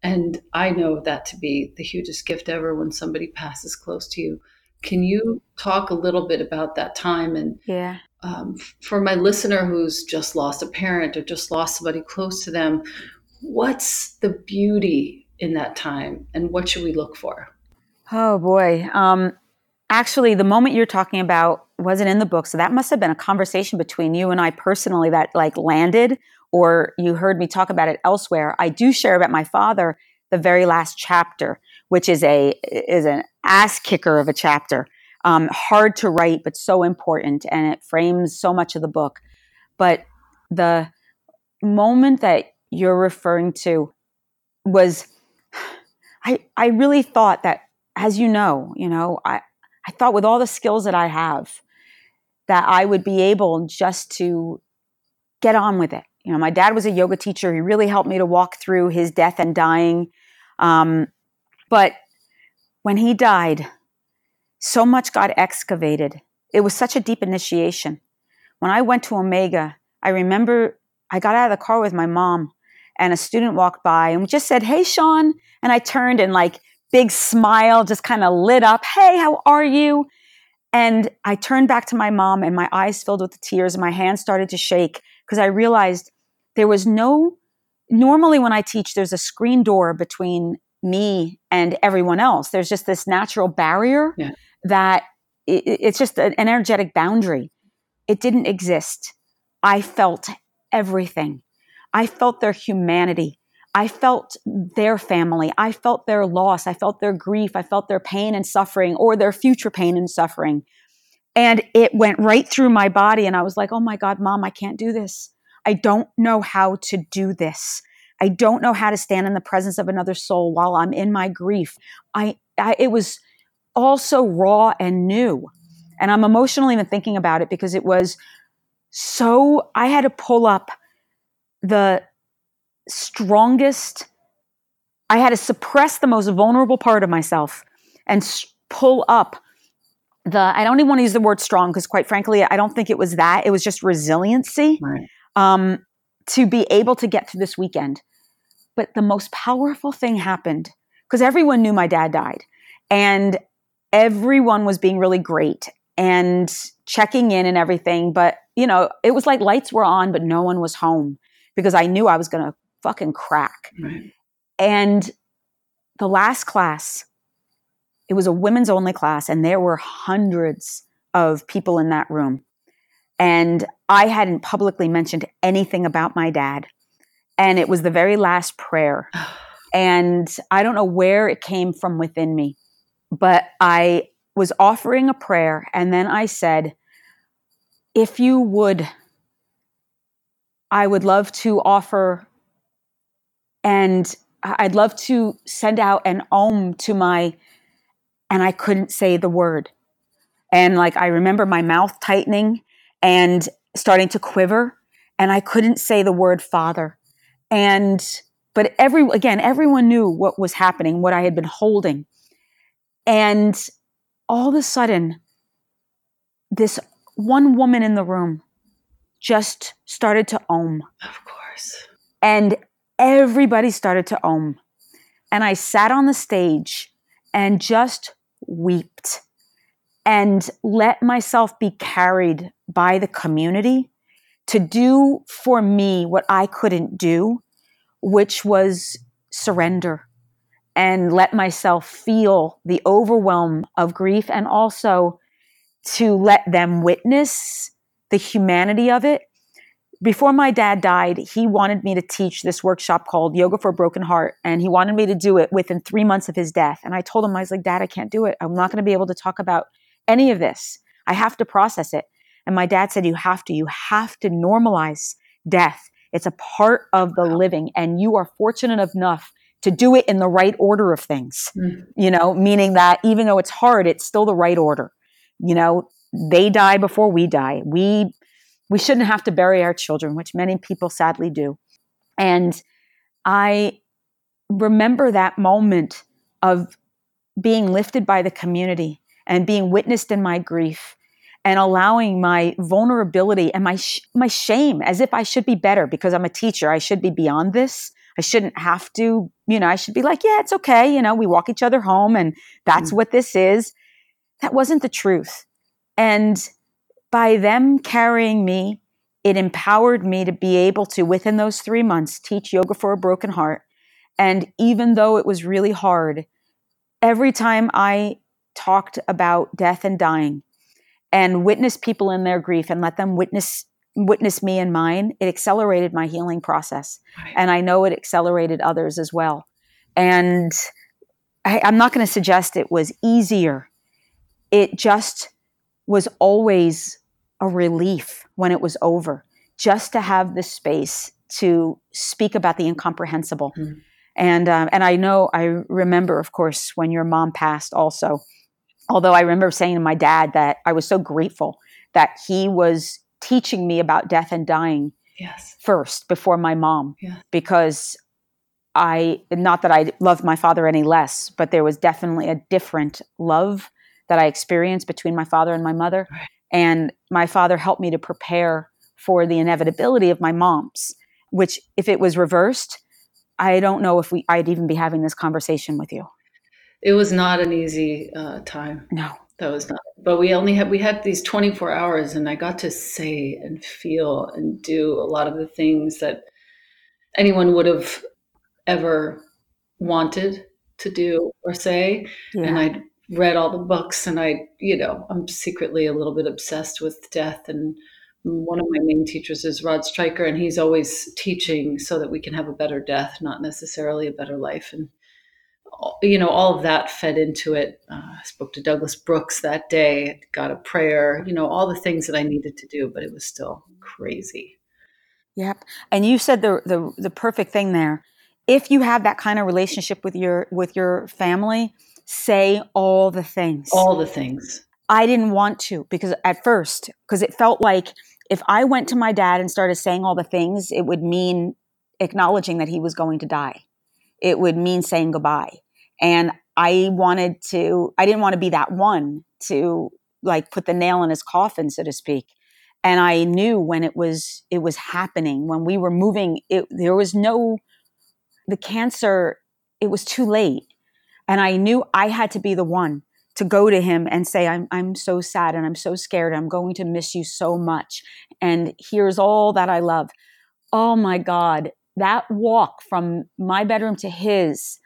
[0.01, 4.21] And I know that to be the hugest gift ever when somebody passes close to
[4.21, 4.39] you.
[4.81, 7.35] Can you talk a little bit about that time?
[7.35, 7.97] And yeah.
[8.23, 12.51] Um, for my listener who's just lost a parent or just lost somebody close to
[12.51, 12.83] them,
[13.41, 17.55] what's the beauty in that time and what should we look for?
[18.11, 18.87] Oh boy.
[18.93, 19.33] Um,
[19.89, 22.45] actually, the moment you're talking about wasn't in the book.
[22.45, 26.19] So that must have been a conversation between you and I personally that like landed,
[26.51, 28.55] or you heard me talk about it elsewhere.
[28.59, 29.97] I do share about my father
[30.29, 34.87] the very last chapter, which is a is an ass kicker of a chapter.
[35.23, 39.21] Um, hard to write, but so important, and it frames so much of the book.
[39.77, 40.05] But
[40.49, 40.89] the
[41.61, 43.93] moment that you're referring to
[44.65, 45.07] was,
[46.23, 47.61] I I really thought that,
[47.95, 49.41] as you know, you know, I
[49.87, 51.61] I thought with all the skills that I have,
[52.47, 54.61] that I would be able just to
[55.41, 56.03] get on with it.
[56.23, 57.53] You know, my dad was a yoga teacher.
[57.53, 60.11] He really helped me to walk through his death and dying.
[60.59, 61.07] Um,
[61.69, 61.93] but
[62.83, 63.67] when he died,
[64.59, 66.21] so much got excavated.
[66.53, 68.01] It was such a deep initiation.
[68.59, 72.05] When I went to Omega, I remember I got out of the car with my
[72.05, 72.51] mom
[72.99, 75.33] and a student walked by and just said, Hey, Seane.
[75.63, 76.59] And I turned and like
[76.91, 78.83] big smile just kind of lit up.
[78.85, 80.05] Hey, how are you?
[80.73, 83.91] And I turned back to my mom and my eyes filled with tears and my
[83.91, 86.11] hands started to shake because I realized
[86.55, 87.37] there was no,
[87.89, 92.49] normally when I teach, there's a screen door between me and everyone else.
[92.49, 94.31] There's just this natural barrier yeah.
[94.63, 95.03] that
[95.45, 97.51] it, it's just an energetic boundary.
[98.07, 99.13] It didn't exist.
[99.61, 100.29] I felt
[100.71, 101.43] everything.
[101.93, 103.39] I felt their humanity.
[103.73, 105.51] I felt their family.
[105.57, 106.67] I felt their loss.
[106.67, 107.51] I felt their grief.
[107.55, 110.63] I felt their pain and suffering or their future pain and suffering.
[111.35, 113.25] And it went right through my body.
[113.25, 115.33] And I was like, oh my God, mom, I can't do this.
[115.65, 117.81] I don't know how to do this.
[118.21, 121.11] I don't know how to stand in the presence of another soul while I'm in
[121.11, 121.75] my grief.
[122.13, 123.19] I, I it was
[123.75, 125.47] all so raw and new.
[125.99, 128.17] And I'm emotional even thinking about it because it was
[128.89, 130.71] so, I had to pull up
[131.61, 132.03] the
[132.87, 134.07] strongest,
[135.09, 137.63] I had to suppress the most vulnerable part of myself
[138.07, 138.27] and
[138.69, 139.41] pull up
[140.25, 142.73] the, I don't even want to use the word strong because quite frankly, I don't
[142.73, 143.45] think it was that.
[143.45, 145.07] It was just resiliency right.
[145.35, 145.79] um,
[146.27, 148.01] to be able to get through this weekend.
[148.75, 150.69] But the most powerful thing happened
[151.07, 152.43] because everyone knew my dad died
[152.89, 153.37] and
[153.91, 156.53] everyone was being really great and
[156.85, 158.13] checking in and everything.
[158.13, 161.17] But, you know, it was like lights were on, but no one was home
[161.55, 163.71] because I knew I was going to fucking crack.
[163.81, 164.11] Right.
[164.59, 165.09] And
[165.99, 167.05] the last class,
[168.09, 170.83] it was a women's only class, and there were hundreds
[171.13, 172.43] of people in that room.
[173.19, 176.65] And I hadn't publicly mentioned anything about my dad.
[177.37, 179.09] And it was the very last prayer.
[179.73, 182.57] and I don't know where it came from within me,
[183.11, 185.67] but I was offering a prayer.
[185.73, 186.73] And then I said,
[187.93, 188.87] if you would,
[190.71, 192.25] I would love to offer
[193.63, 197.35] and I'd love to send out an om to my,
[198.29, 199.69] and I couldn't say the word.
[200.51, 202.61] And like, I remember my mouth tightening
[203.01, 204.77] and starting to quiver,
[205.19, 206.97] and I couldn't say the word father.
[207.51, 208.03] And,
[208.55, 212.05] but every, again, everyone knew what was happening, what I had been holding.
[213.05, 213.55] And
[214.27, 215.19] all of a sudden,
[216.49, 216.79] this
[217.15, 218.41] one woman in the room
[219.21, 220.81] just started to om.
[221.03, 221.87] Of course.
[222.21, 222.57] And
[222.99, 224.59] everybody started to om.
[225.31, 226.93] And I sat on the stage
[227.33, 229.21] and just wept
[230.05, 233.91] and let myself be carried by the community
[234.47, 237.41] to do for me what I couldn't do,
[238.01, 238.97] which was
[239.29, 240.07] surrender
[240.75, 245.19] and let myself feel the overwhelm of grief and also
[245.83, 247.71] to let them witness
[248.11, 249.23] the humanity of it
[250.03, 253.73] before my dad died, he wanted me to teach this workshop called Yoga for a
[253.73, 254.35] Broken Heart.
[254.43, 256.79] And he wanted me to do it within three months of his death.
[256.83, 258.35] And I told him, I was like, Dad, I can't do it.
[258.41, 259.65] I'm not going to be able to talk about
[260.07, 260.79] any of this.
[261.05, 262.05] I have to process it.
[262.47, 263.53] And my dad said, You have to.
[263.53, 265.15] You have to normalize
[265.47, 265.89] death.
[266.11, 267.69] It's a part of the living.
[267.75, 269.31] And you are fortunate enough
[269.61, 271.83] to do it in the right order of things, mm.
[271.95, 274.91] you know, meaning that even though it's hard, it's still the right order.
[275.37, 277.61] You know, they die before we die.
[277.65, 278.13] We
[278.69, 281.57] we shouldn't have to bury our children, which many people sadly do.
[282.17, 282.61] And
[283.25, 283.79] I
[284.49, 286.03] remember that moment
[286.41, 286.77] of
[287.39, 290.95] being lifted by the community and being witnessed in my grief
[291.43, 295.87] and allowing my vulnerability and my sh- my shame as if I should be better
[295.87, 299.67] because I'm a teacher I should be beyond this I shouldn't have to you know
[299.67, 302.35] I should be like yeah it's okay you know we walk each other home and
[302.65, 302.97] that's mm-hmm.
[302.97, 303.73] what this is
[304.41, 305.45] that wasn't the truth
[306.01, 306.49] and
[307.11, 308.81] by them carrying me,
[309.23, 312.97] it empowered me to be able to, within those three months, teach yoga for a
[312.97, 313.61] broken heart
[314.17, 316.25] And even though it was really hard,
[317.01, 318.17] every time I
[318.53, 320.43] talked about death and dying
[321.11, 325.25] and witnessed people in their grief and let them witness witness me and mine, it
[325.25, 326.99] accelerated my healing process.
[327.17, 327.33] Right.
[327.35, 329.47] And I know it accelerated others as well.
[329.97, 330.53] And
[331.43, 333.69] I, I'm not going to suggest it was easier.
[334.49, 335.29] It just
[335.87, 336.99] was always
[337.39, 339.25] a relief when it was over,
[339.57, 343.53] just to have the space to speak about the incomprehensible.
[343.57, 343.81] Mm.
[344.15, 347.73] And um, and I know I remember, of course, when your mom passed.
[347.73, 348.19] Also,
[348.89, 351.59] although I remember saying to my dad that I was so grateful
[351.93, 355.55] that he was teaching me about death and dying yes.
[355.61, 357.17] first before my mom, yeah.
[357.31, 357.95] because
[358.75, 363.01] I not that I loved my father any less, but there was definitely a different
[363.17, 363.71] love
[364.11, 366.05] that I experienced between my father and my mother.
[366.51, 370.93] And my father helped me to prepare for the inevitability of my mom's,
[371.29, 372.77] which if it was reversed,
[373.39, 376.03] I don't know if we I'd even be having this conversation with you.
[376.81, 378.85] It was not an easy uh, time.
[378.91, 379.79] No, that was not.
[380.03, 383.63] But we only had we had these 24 hours, and I got to say and
[383.63, 386.23] feel and do a lot of the things that
[387.15, 388.03] anyone would have
[388.67, 389.23] ever
[389.79, 390.43] wanted
[390.79, 392.07] to do or say.
[392.33, 392.43] Yeah.
[392.43, 392.81] And I
[393.11, 397.09] read all the books, and I, you know, I'm secretly a little bit obsessed with
[397.11, 397.75] death and
[398.23, 402.19] one of my main teachers is Rod Stryker, and he's always teaching so that we
[402.19, 404.73] can have a better death, not necessarily a better life.
[404.73, 404.89] And
[406.03, 407.81] you know, all of that fed into it.
[407.89, 411.79] Uh, I spoke to Douglas Brooks that day, got a prayer, you know, all the
[411.79, 414.57] things that I needed to do, but it was still crazy.
[415.35, 415.63] Yep.
[415.91, 418.03] And you said the the the perfect thing there.
[418.47, 421.73] If you have that kind of relationship with your with your family,
[422.11, 423.69] say all the things.
[423.71, 424.65] All the things.
[424.89, 427.93] I didn't want to because at first, because it felt like
[428.29, 431.55] if I went to my dad and started saying all the things, it would mean
[431.99, 433.63] acknowledging that he was going to die.
[434.21, 435.57] It would mean saying goodbye.
[436.01, 439.89] And I wanted to, I didn't want to be that one to
[440.21, 442.25] like put the nail in his coffin, so to speak.
[442.83, 446.95] And I knew when it was, it was happening, when we were moving, it, there
[446.95, 447.57] was no,
[448.47, 449.37] the cancer,
[449.79, 450.63] it was too late.
[451.31, 453.03] And I knew I had to be the one
[453.37, 456.33] to go to him and say, I'm, I'm so sad and I'm so scared.
[456.33, 458.03] I'm going to miss you so much.
[458.41, 460.09] And here's all that I love.
[460.73, 464.77] Oh my God, that walk from my bedroom to his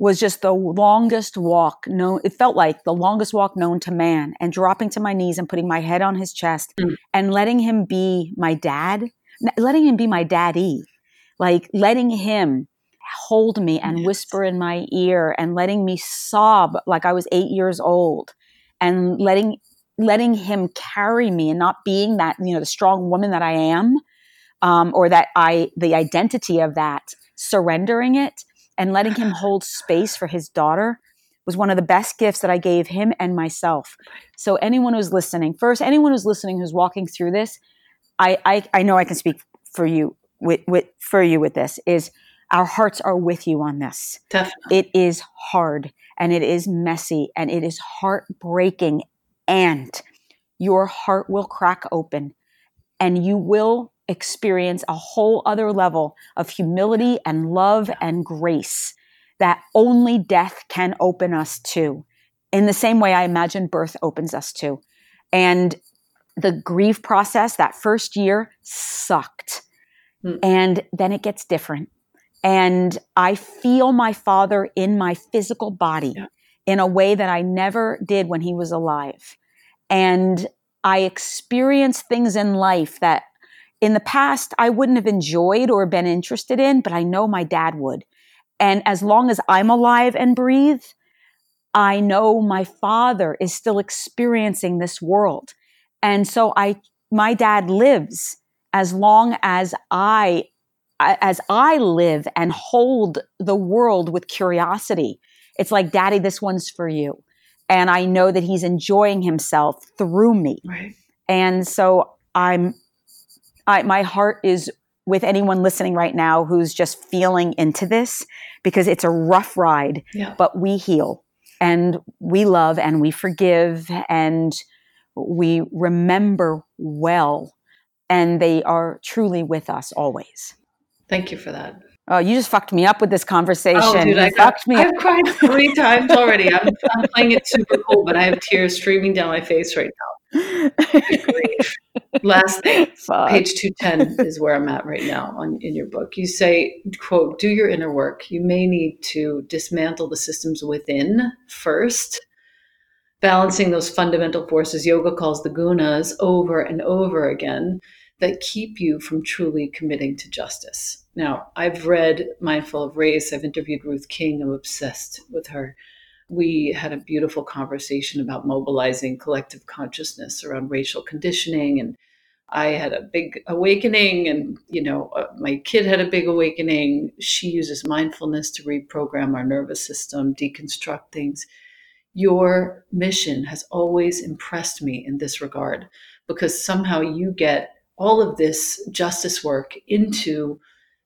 [0.00, 2.18] was just the longest walk known.
[2.24, 4.34] It felt like the longest walk known to man.
[4.40, 6.96] And dropping to my knees and putting my head on his chest mm.
[7.12, 9.04] and letting him be my dad,
[9.56, 10.82] letting him be my daddy,
[11.38, 12.66] like letting him
[13.26, 14.06] hold me and yes.
[14.06, 18.34] whisper in my ear and letting me sob like I was eight years old
[18.80, 19.58] and letting
[19.96, 23.52] letting him carry me and not being that you know the strong woman that I
[23.52, 23.96] am
[24.62, 28.44] um, or that I the identity of that surrendering it
[28.76, 30.98] and letting him hold space for his daughter
[31.46, 33.96] was one of the best gifts that I gave him and myself.
[34.36, 37.58] So anyone who's listening, first, anyone who's listening who's walking through this,
[38.18, 39.36] I I, I know I can speak
[39.74, 42.10] for you with, with for you with this is
[42.52, 44.20] our hearts are with you on this.
[44.30, 44.78] Definitely.
[44.78, 49.02] It is hard and it is messy and it is heartbreaking
[49.48, 49.90] and
[50.58, 52.34] your heart will crack open
[53.00, 58.94] and you will experience a whole other level of humility and love and grace
[59.38, 62.04] that only death can open us to.
[62.52, 64.80] In the same way I imagine birth opens us to.
[65.32, 65.74] And
[66.36, 69.62] the grief process that first year sucked.
[70.24, 70.38] Mm.
[70.42, 71.90] And then it gets different
[72.44, 76.26] and I feel my father in my physical body yeah.
[76.66, 79.36] in a way that I never did when he was alive.
[79.88, 80.46] And
[80.84, 83.22] I experience things in life that
[83.80, 87.44] in the past I wouldn't have enjoyed or been interested in, but I know my
[87.44, 88.04] dad would.
[88.60, 90.82] And as long as I'm alive and breathe,
[91.72, 95.54] I know my father is still experiencing this world.
[96.02, 96.76] And so I,
[97.10, 98.36] my dad lives
[98.74, 100.44] as long as I
[101.00, 105.20] as I live and hold the world with curiosity,
[105.58, 107.22] it's like, Daddy, this one's for you.
[107.68, 110.58] And I know that he's enjoying himself through me.
[110.66, 110.94] Right.
[111.28, 112.74] And so I'm,
[113.66, 114.70] I, my heart is
[115.06, 118.24] with anyone listening right now who's just feeling into this
[118.62, 120.34] because it's a rough ride, yeah.
[120.36, 121.24] but we heal
[121.60, 124.54] and we love and we forgive and
[125.16, 127.54] we remember well.
[128.10, 130.54] And they are truly with us always.
[131.08, 131.80] Thank you for that.
[132.06, 133.80] Oh, you just fucked me up with this conversation.
[133.82, 134.76] Oh, dude, you I fucked me.
[134.76, 134.96] I've up.
[134.98, 136.52] cried three times already.
[136.52, 139.90] I'm, I'm, playing it super cool, but I have tears streaming down my face right
[139.90, 140.14] now.
[142.22, 143.30] Last thing, Fuck.
[143.30, 146.16] page 210 is where I'm at right now on, in your book.
[146.16, 148.30] You say, quote, do your inner work.
[148.30, 152.20] You may need to dismantle the systems within first,
[153.22, 157.80] balancing those fundamental forces yoga calls the gunas over and over again
[158.20, 161.04] that keep you from truly committing to justice.
[161.16, 163.32] Now, I've read Mindful of Race.
[163.32, 164.42] I've interviewed Ruth King.
[164.42, 165.76] I'm obsessed with her
[166.28, 171.96] we had a beautiful conversation about mobilizing collective consciousness around racial conditioning and
[172.50, 177.10] i had a big awakening and you know uh, my kid had a big awakening
[177.20, 181.46] she uses mindfulness to reprogram our nervous system deconstruct things
[182.14, 185.88] your mission has always impressed me in this regard
[186.26, 190.58] because somehow you get all of this justice work into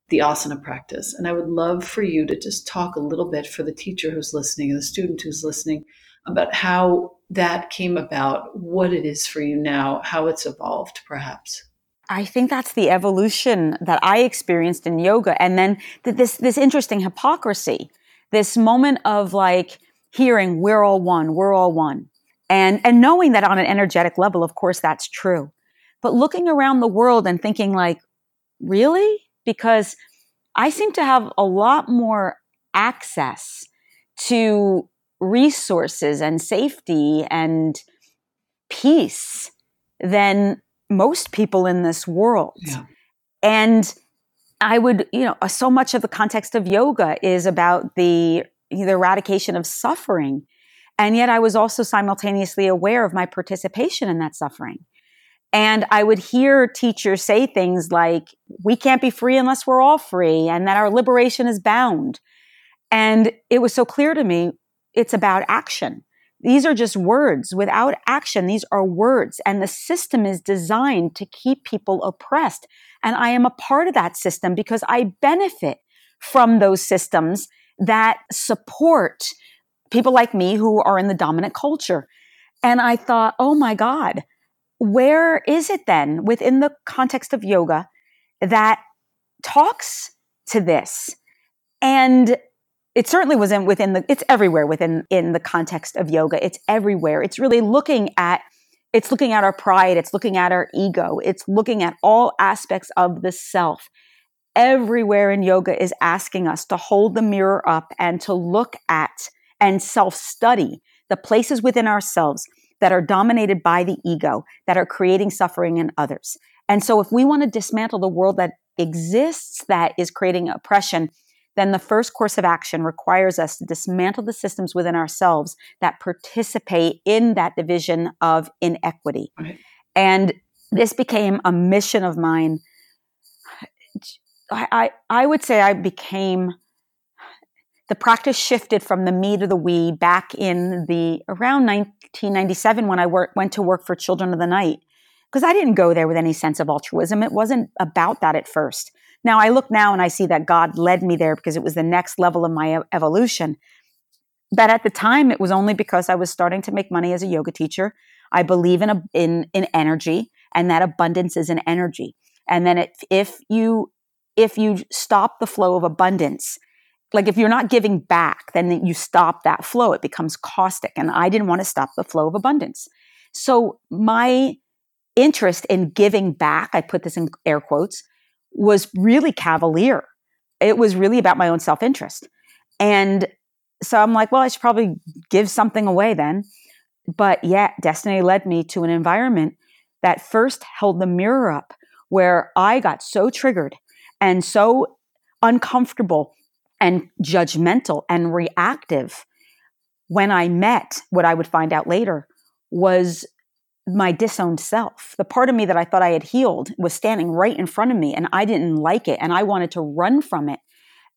[0.08, 1.14] the asana practice.
[1.14, 4.10] And I would love for you to just talk a little bit for the teacher
[4.10, 5.84] who's listening and the student who's listening
[6.26, 11.62] about how that came about, what it is for you now, how it's evolved, perhaps.
[12.10, 15.40] I think that's the evolution that I experienced in yoga.
[15.42, 17.90] And then this, this interesting hypocrisy,
[18.32, 19.78] this moment of like
[20.10, 22.08] hearing, we're all one, we're all one.
[22.48, 25.52] And, and knowing that on an energetic level, of course, that's true.
[26.02, 27.98] But looking around the world and thinking like,
[28.60, 29.18] really?
[29.48, 29.96] because
[30.56, 32.36] I seem to have a lot more
[32.74, 33.64] access
[34.26, 34.86] to
[35.20, 37.74] resources and safety and
[38.68, 39.50] peace
[40.00, 42.58] than most people in this world.
[42.58, 42.84] Yeah.
[43.42, 43.94] And
[44.60, 48.90] I would, you know, so much of the context of yoga is about the, the
[48.90, 50.42] eradication of suffering.
[50.98, 54.84] And yet I was also simultaneously aware of my participation in that suffering.
[55.52, 58.28] And I would hear teachers say things like,
[58.64, 62.20] we can't be free unless we're all free, and that our liberation is bound.
[62.90, 64.52] And it was so clear to me,
[64.94, 66.04] it's about action.
[66.40, 67.54] These are just words.
[67.54, 69.40] Without action, these are words.
[69.44, 72.66] And the system is designed to keep people oppressed.
[73.02, 75.78] And I am a part of that system because I benefit
[76.20, 79.24] from those systems that support
[79.90, 82.06] people like me who are in the dominant culture.
[82.62, 84.22] And I thought, oh my God,
[84.78, 87.88] where is it then within the context of yoga
[88.40, 88.80] that
[89.42, 90.12] talks
[90.48, 91.14] to this?
[91.82, 92.36] And
[92.94, 96.44] it certainly wasn't within the, it's everywhere within, in the context of yoga.
[96.44, 97.22] It's everywhere.
[97.22, 98.40] It's really looking at,
[98.92, 99.96] it's looking at our pride.
[99.96, 101.18] It's looking at our ego.
[101.22, 103.88] It's looking at all aspects of the self.
[104.56, 109.28] Everywhere in yoga is asking us to hold the mirror up and to look at
[109.60, 112.44] and self study the places within ourselves
[112.80, 116.36] that are dominated by the ego, that are creating suffering in others.
[116.68, 121.10] And so if we want to dismantle the world that exists that is creating oppression,
[121.56, 125.98] then the first course of action requires us to dismantle the systems within ourselves that
[125.98, 129.32] participate in that division of inequity.
[129.38, 129.58] Right.
[129.96, 130.34] And
[130.70, 132.60] this became a mission of mine.
[134.52, 136.52] I, I, I would say I became
[137.88, 142.98] the practice shifted from the me to the we back in the around 1997 when
[142.98, 144.80] I work, went to work for Children of the Night.
[145.30, 147.22] Because I didn't go there with any sense of altruism.
[147.22, 148.92] It wasn't about that at first.
[149.24, 151.74] Now I look now and I see that God led me there because it was
[151.74, 153.56] the next level of my evolution.
[154.54, 157.22] But at the time, it was only because I was starting to make money as
[157.22, 157.94] a yoga teacher.
[158.32, 162.14] I believe in a, in in energy, and that abundance is an energy.
[162.48, 163.92] And then it, if you
[164.36, 166.58] if you stop the flow of abundance,
[167.12, 169.92] like if you're not giving back, then you stop that flow.
[169.92, 170.92] It becomes caustic.
[170.96, 172.86] And I didn't want to stop the flow of abundance.
[173.32, 174.54] So my
[175.16, 178.02] interest in giving back, I put this in air quotes,
[178.52, 180.04] was really cavalier.
[180.60, 182.28] It was really about my own self interest.
[182.78, 183.26] And
[183.82, 184.96] so I'm like, well, I should probably
[185.30, 186.44] give something away then.
[187.06, 189.56] But yet, destiny led me to an environment
[190.02, 191.72] that first held the mirror up
[192.10, 193.74] where I got so triggered
[194.20, 194.98] and so
[195.42, 196.34] uncomfortable
[196.80, 199.24] and judgmental and reactive
[200.08, 202.26] when I met what I would find out later
[202.70, 203.26] was
[203.86, 205.14] my disowned self.
[205.16, 207.90] The part of me that I thought I had healed was standing right in front
[207.90, 210.60] of me and I didn't like it and I wanted to run from it.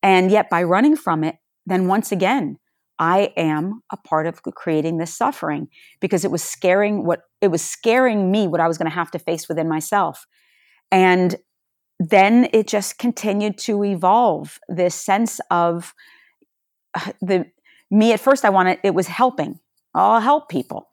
[0.02, 1.36] And yet by running from it,
[1.66, 2.58] then once again,
[2.98, 5.68] I am a part of creating this suffering
[6.00, 9.12] because it was scaring what it was scaring me what I was going to have
[9.12, 10.26] to face within myself.
[10.92, 11.36] And
[12.10, 15.94] then it just continued to evolve this sense of
[16.96, 17.46] uh, the
[17.92, 19.60] me at first i wanted it was helping
[19.94, 20.88] i'll help people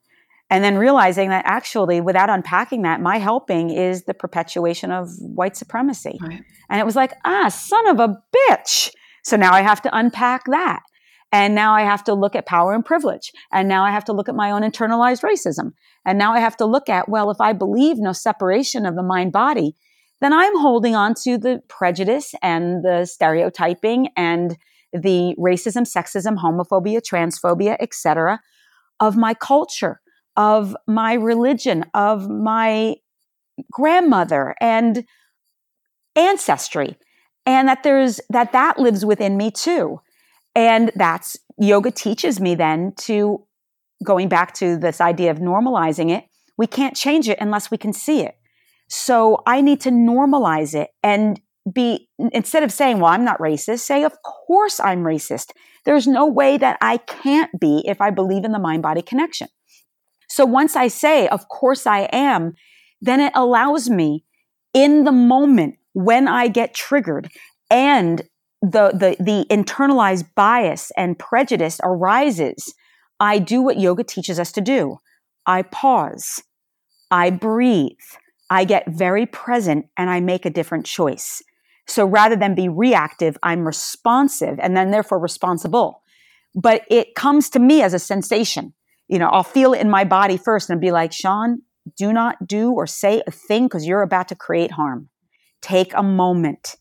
[0.51, 5.57] and then realizing that actually without unpacking that my helping is the perpetuation of white
[5.57, 6.43] supremacy right.
[6.69, 8.91] and it was like ah son of a bitch
[9.25, 10.83] so now i have to unpack that
[11.31, 13.33] And now I have to look at power and privilege.
[13.53, 15.73] And now I have to look at my own internalized racism.
[16.07, 19.03] And now I have to look at, well, if I believe no separation of the
[19.03, 19.77] mind body,
[20.21, 24.57] then I'm holding on to the prejudice and the stereotyping and
[24.93, 28.41] the racism, sexism, homophobia, transphobia, etc.
[29.01, 30.01] of my culture,
[30.37, 32.97] of my religion, of my
[33.71, 35.05] grandmother and
[36.17, 36.97] ancestry
[37.47, 40.01] and that there's that that lives within me too
[40.55, 43.45] and that's yoga teaches me then to
[44.05, 46.25] going back to this idea of normalizing it
[46.57, 48.38] we can't change it unless we can see it
[48.89, 51.41] so i need to normalize it and
[51.73, 55.51] be instead of saying well i'm not racist say of course i'm racist
[55.85, 59.49] there's no way that i can't be if i believe in the mind body connection
[60.29, 62.55] so once i say of course i am
[63.01, 64.25] then it allows me
[64.75, 67.31] in the moment when I get triggered
[67.71, 68.23] and
[68.63, 72.75] the, the, the internalized bias and prejudice arises,
[73.21, 74.99] I do what yoga teaches us to do.
[75.47, 76.43] I pause.
[77.11, 77.91] I breathe.
[78.51, 81.43] I get very present and I make a different choice.
[81.87, 86.03] So rather than be reactive, I'm responsive and then therefore responsible.
[86.55, 88.75] But it comes to me as a sensation.
[89.09, 91.63] You know, I'll feel it in my body first and be like, Seane,
[91.97, 95.09] do not do or say a thing because you're about to create harm.
[95.63, 96.77] Take a moment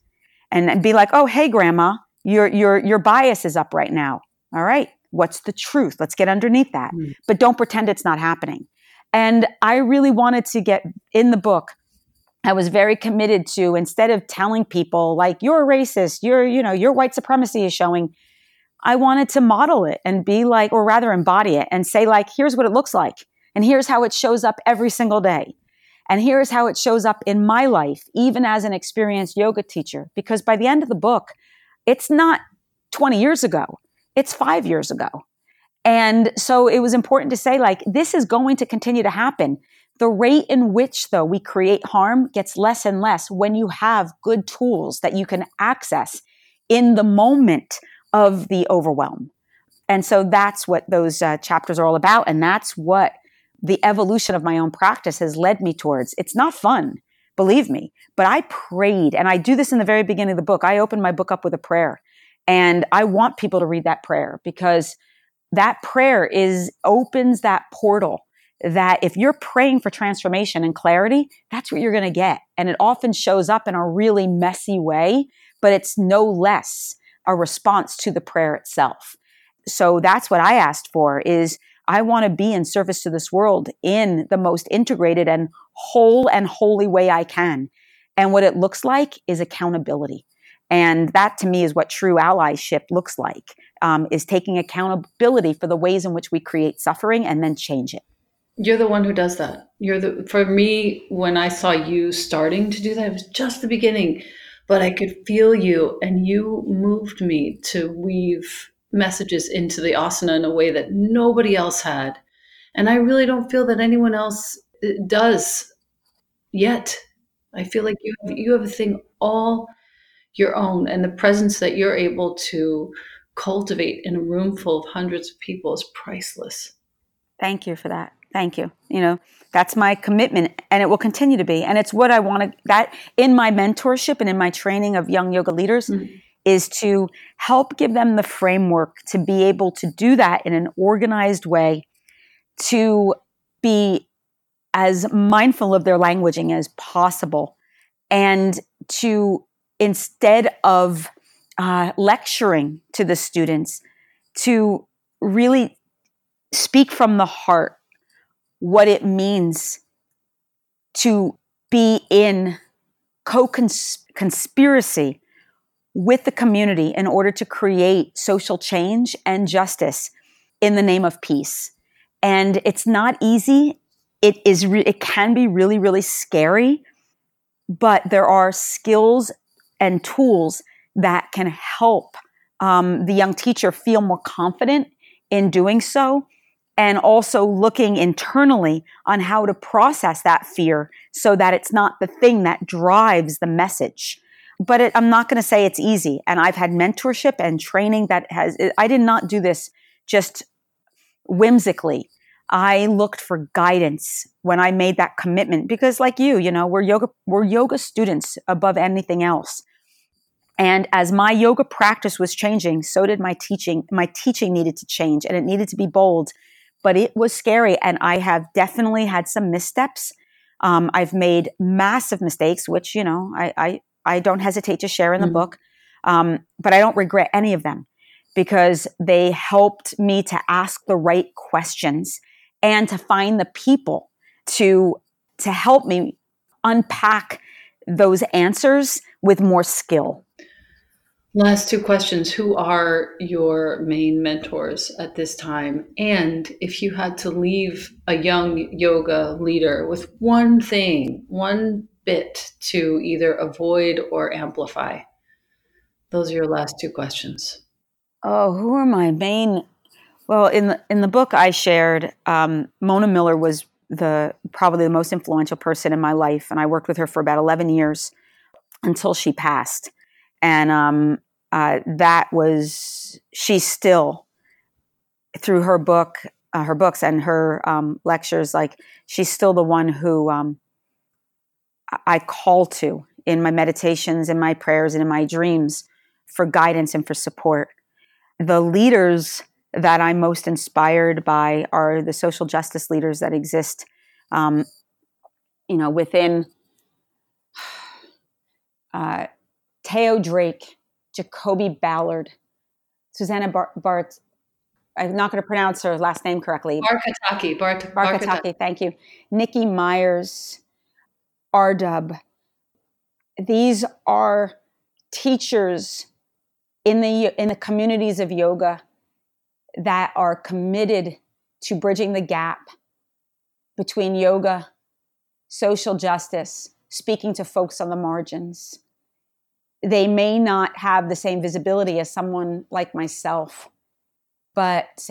[0.51, 4.22] and, and be like, oh, hey, grandma, your, your, your bias is up right now.
[4.53, 4.89] All right.
[5.11, 5.95] What's the truth?
[5.99, 6.91] Let's get underneath that.
[6.93, 7.13] Mm.
[7.28, 8.68] But don't pretend it's not happening.
[9.14, 10.84] And I really wanted to get
[11.14, 11.72] in the book.
[12.43, 16.64] I was very committed to instead of telling people like you're a racist, you're you
[16.64, 18.16] know your white supremacy is showing.
[18.84, 22.28] I wanted to model it and be like, or rather embody it and say like,
[22.38, 23.26] here's what it looks like.
[23.55, 25.55] And here's how it shows up every single day.
[26.10, 30.10] And here's how it shows up in my life, even as an experienced yoga teacher.
[30.16, 31.34] Because by the end of the book,
[31.86, 32.41] it's not
[32.91, 33.66] 20 years ago,
[34.16, 35.10] it's five years ago.
[35.88, 39.59] And so it was important to say, like, this is going to continue to happen.
[39.99, 44.11] The rate in which, though, we create harm gets less and less when you have
[44.21, 46.21] good tools that you can access
[46.67, 47.79] in the moment
[48.11, 49.31] of the overwhelm.
[49.88, 52.27] And so that's what those uh, chapters are all about.
[52.27, 53.13] And that's what
[53.63, 56.13] the evolution of my own practice has led me towards.
[56.17, 56.95] It's not fun,
[57.38, 60.43] believe me, but I prayed and I do this in the very beginning of the
[60.43, 60.65] book.
[60.65, 62.01] I open my book up with a prayer
[62.45, 64.97] and I want people to read that prayer because
[65.52, 68.20] that prayer is opens that portal
[68.62, 72.39] that if you're praying for transformation and clarity, that's what you're going to get.
[72.58, 75.28] And it often shows up in a really messy way,
[75.62, 76.95] but it's no less
[77.28, 79.16] a response to the prayer itself.
[79.68, 83.32] So that's what I asked for is I want to be in service to this
[83.32, 87.70] world in the most integrated and whole and holy way I can.
[88.16, 90.26] And what it looks like is accountability.
[90.70, 95.68] And that to me is what true allyship looks like, um, is taking accountability for
[95.68, 98.03] the ways in which we create suffering and then change it.
[98.57, 99.70] You're the one who does that.
[99.80, 103.61] You're the, for me, when I saw you starting to do that, it was just
[103.61, 104.24] the beginning,
[104.68, 110.36] but I could feel you and you moved me to weave messages into the asana
[110.36, 112.18] in a way that nobody else had.
[112.74, 115.72] And I really don't feel that anyone else uh, does
[116.51, 116.97] yet.
[117.53, 119.68] I feel like you have, you have a thing all
[120.38, 122.93] your own, and the presence that you're able to
[123.35, 126.73] cultivate in a room full of hundreds of people is priceless.
[127.39, 128.13] Thank you for that.
[128.33, 128.71] Thank you.
[128.89, 129.19] You know,
[129.53, 131.63] that's my commitment and it will continue to be.
[131.63, 135.07] And it's what I want to, that in my mentorship and in my training of
[135.09, 136.13] young yoga leaders, mm-hmm
[136.47, 140.69] is to help give them the framework to be able to do that in an
[140.77, 141.85] organized way,
[142.57, 143.13] to
[143.61, 144.07] be
[144.73, 147.57] as mindful of their languaging as possible,
[148.09, 149.43] and to
[149.80, 151.09] instead of
[151.57, 153.82] uh, lecturing to the students,
[154.36, 154.88] to
[155.21, 155.78] really
[156.53, 157.78] speak from the heart
[158.59, 159.80] what it means
[160.93, 161.38] to
[161.69, 162.57] be in
[163.25, 165.21] co-conspiracy
[165.93, 170.11] with the community in order to create social change and justice
[170.61, 171.71] in the name of peace.
[172.21, 173.80] And it's not easy.
[174.21, 176.84] It is re- it can be really really scary,
[177.67, 179.32] but there are skills
[179.80, 180.61] and tools
[180.95, 182.15] that can help
[182.59, 184.88] um, the young teacher feel more confident
[185.30, 186.25] in doing so
[186.75, 192.07] and also looking internally on how to process that fear so that it's not the
[192.07, 194.19] thing that drives the message
[194.59, 196.19] but it, I'm not going to say it's easy.
[196.25, 199.69] And I've had mentorship and training that has, I did not do this
[200.07, 200.43] just
[201.25, 202.09] whimsically.
[202.49, 206.82] I looked for guidance when I made that commitment because like you, you know, we're
[206.82, 209.61] yoga, we're yoga students above anything else.
[210.58, 213.84] And as my yoga practice was changing, so did my teaching.
[213.91, 216.32] My teaching needed to change and it needed to be bold,
[216.84, 217.78] but it was scary.
[217.82, 220.12] And I have definitely had some missteps.
[220.62, 225.14] Um, I've made massive mistakes, which, you know, I, I, I don't hesitate to share
[225.14, 225.34] in the mm-hmm.
[225.34, 225.60] book.
[226.03, 227.86] Um, but I don't regret any of them
[228.36, 232.20] because they helped me to ask the right questions
[232.64, 234.10] and to find the people
[234.45, 234.95] to,
[235.39, 236.18] to help me
[236.64, 237.41] unpack
[237.88, 240.26] those answers with more skill.
[241.39, 242.33] Last two questions.
[242.33, 245.85] Who are your main mentors at this time?
[245.95, 252.53] And if you had to leave a young yoga leader with one thing, one bit
[252.71, 255.01] to either avoid or amplify,
[256.09, 257.61] those are your last two questions.
[258.23, 259.63] Oh, who are my main?
[260.27, 264.89] Well, in the in the book I shared, um, Mona Miller was the probably the
[264.89, 268.11] most influential person in my life, and I worked with her for about eleven years
[268.81, 269.91] until she passed.
[270.41, 271.19] And um,
[271.52, 274.26] uh, that was she's still
[275.38, 276.18] through her book,
[276.54, 278.54] uh, her books and her um, lectures.
[278.54, 280.60] Like she's still the one who um,
[282.06, 285.86] I call to in my meditations, in my prayers, and in my dreams
[286.26, 287.70] for guidance and for support.
[288.39, 289.41] The leaders
[289.74, 293.86] that I'm most inspired by are the social justice leaders that exist,
[294.32, 294.66] um,
[295.68, 296.45] you know, within
[298.93, 299.28] uh,
[299.84, 300.76] Teo Drake
[301.18, 302.32] Jacoby Ballard,
[303.11, 304.20] Susanna Bar- Bart.
[304.95, 306.80] I'm not going to pronounce her last name correctly.
[306.82, 307.57] Barkataki.
[307.57, 308.55] Bart- Barkataki.
[308.57, 308.93] Thank you.
[309.32, 310.59] Nikki Myers,
[311.53, 312.20] Ardub.
[313.39, 314.53] These are
[315.11, 316.05] teachers
[316.86, 318.82] in the in the communities of yoga
[319.76, 321.18] that are committed
[321.61, 322.70] to bridging the gap
[323.76, 324.70] between yoga,
[325.47, 328.80] social justice, speaking to folks on the margins
[329.84, 333.69] they may not have the same visibility as someone like myself,
[334.55, 335.09] but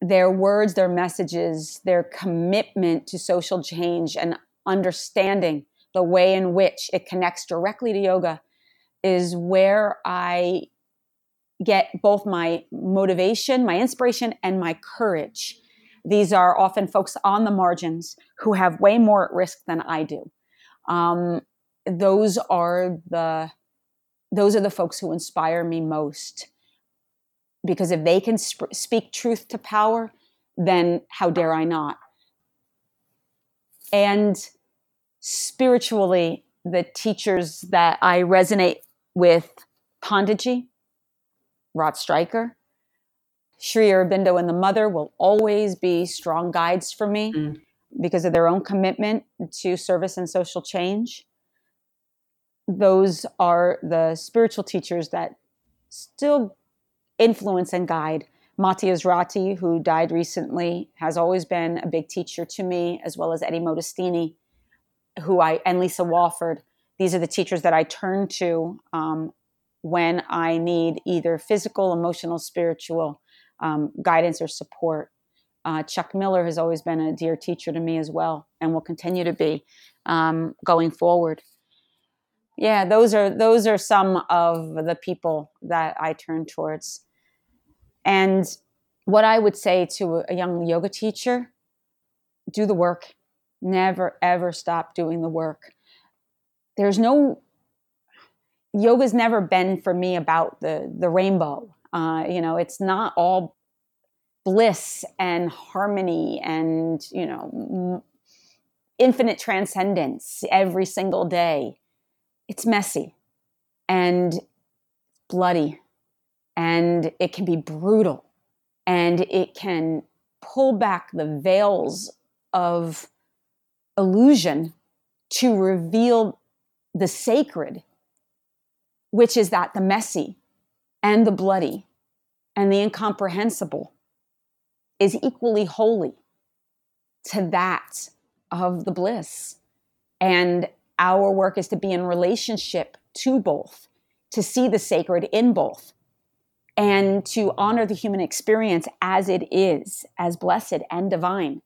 [0.00, 6.90] their words, their messages, their commitment to social change and understanding the way in which
[6.92, 8.40] it connects directly to yoga
[9.02, 10.62] is where I
[11.64, 15.58] get both my motivation, my inspiration, and my courage.
[16.04, 20.02] These are often folks on the margins who have way more at risk than I
[20.02, 20.30] do.
[20.86, 21.40] Um,
[21.86, 23.50] those are the
[24.36, 26.48] those are the folks who inspire me most.
[27.64, 30.12] Because if they can sp- speak truth to power,
[30.56, 31.98] then how dare I not?
[33.92, 34.36] And
[35.20, 38.78] spiritually, the teachers that I resonate
[39.14, 39.52] with
[40.02, 40.66] Panditji,
[41.74, 42.56] Rod Stryker,
[43.58, 47.60] Sri Aurobindo and the mother will always be strong guides for me mm.
[48.00, 49.24] because of their own commitment
[49.60, 51.24] to service and social change
[52.68, 55.36] those are the spiritual teachers that
[55.88, 56.56] still
[57.18, 58.26] influence and guide.
[58.58, 63.32] Maty Ezraty, who died recently, has always been a big teacher to me, as well
[63.32, 64.34] as Eddie Modestini,
[65.22, 66.62] who I and Lisa Walford.
[66.98, 69.32] These are the teachers that I turn to um,
[69.82, 73.20] when I need either physical, emotional, spiritual
[73.60, 75.10] um, guidance or support.
[75.64, 78.80] Uh, Chuck Miller has always been a dear teacher to me as well, and will
[78.80, 79.64] continue to be
[80.06, 81.42] um, going forward
[82.56, 87.02] yeah those are those are some of the people that i turn towards.
[88.04, 88.44] And
[89.04, 91.52] what i would say to a young yoga teacher
[92.50, 93.14] do the work.
[93.62, 95.72] Never ever stop doing the work.
[96.76, 97.42] There's no
[98.72, 101.74] yoga's never been for me about the the rainbow.
[101.92, 103.56] Uh, you know it's not all
[104.44, 108.04] bliss and harmony and you know
[108.98, 111.78] infinite transcendence every single day
[112.48, 113.14] it's messy
[113.88, 114.40] and
[115.28, 115.80] bloody
[116.56, 118.24] and it can be brutal
[118.86, 120.02] and it can
[120.40, 122.12] pull back the veils
[122.52, 123.08] of
[123.98, 124.72] illusion
[125.28, 126.38] to reveal
[126.94, 127.82] the sacred,
[129.10, 130.36] which is that the messy
[131.02, 131.86] and the bloody
[132.54, 133.92] and the incomprehensible
[134.98, 136.14] is equally holy
[137.24, 138.08] to that
[138.50, 139.56] of the bliss.
[140.20, 140.68] And
[140.98, 143.88] our work is to be in relationship to both,
[144.30, 145.92] to see the sacred in both,
[146.76, 151.62] and to honor the human experience as it is, as blessed and divine,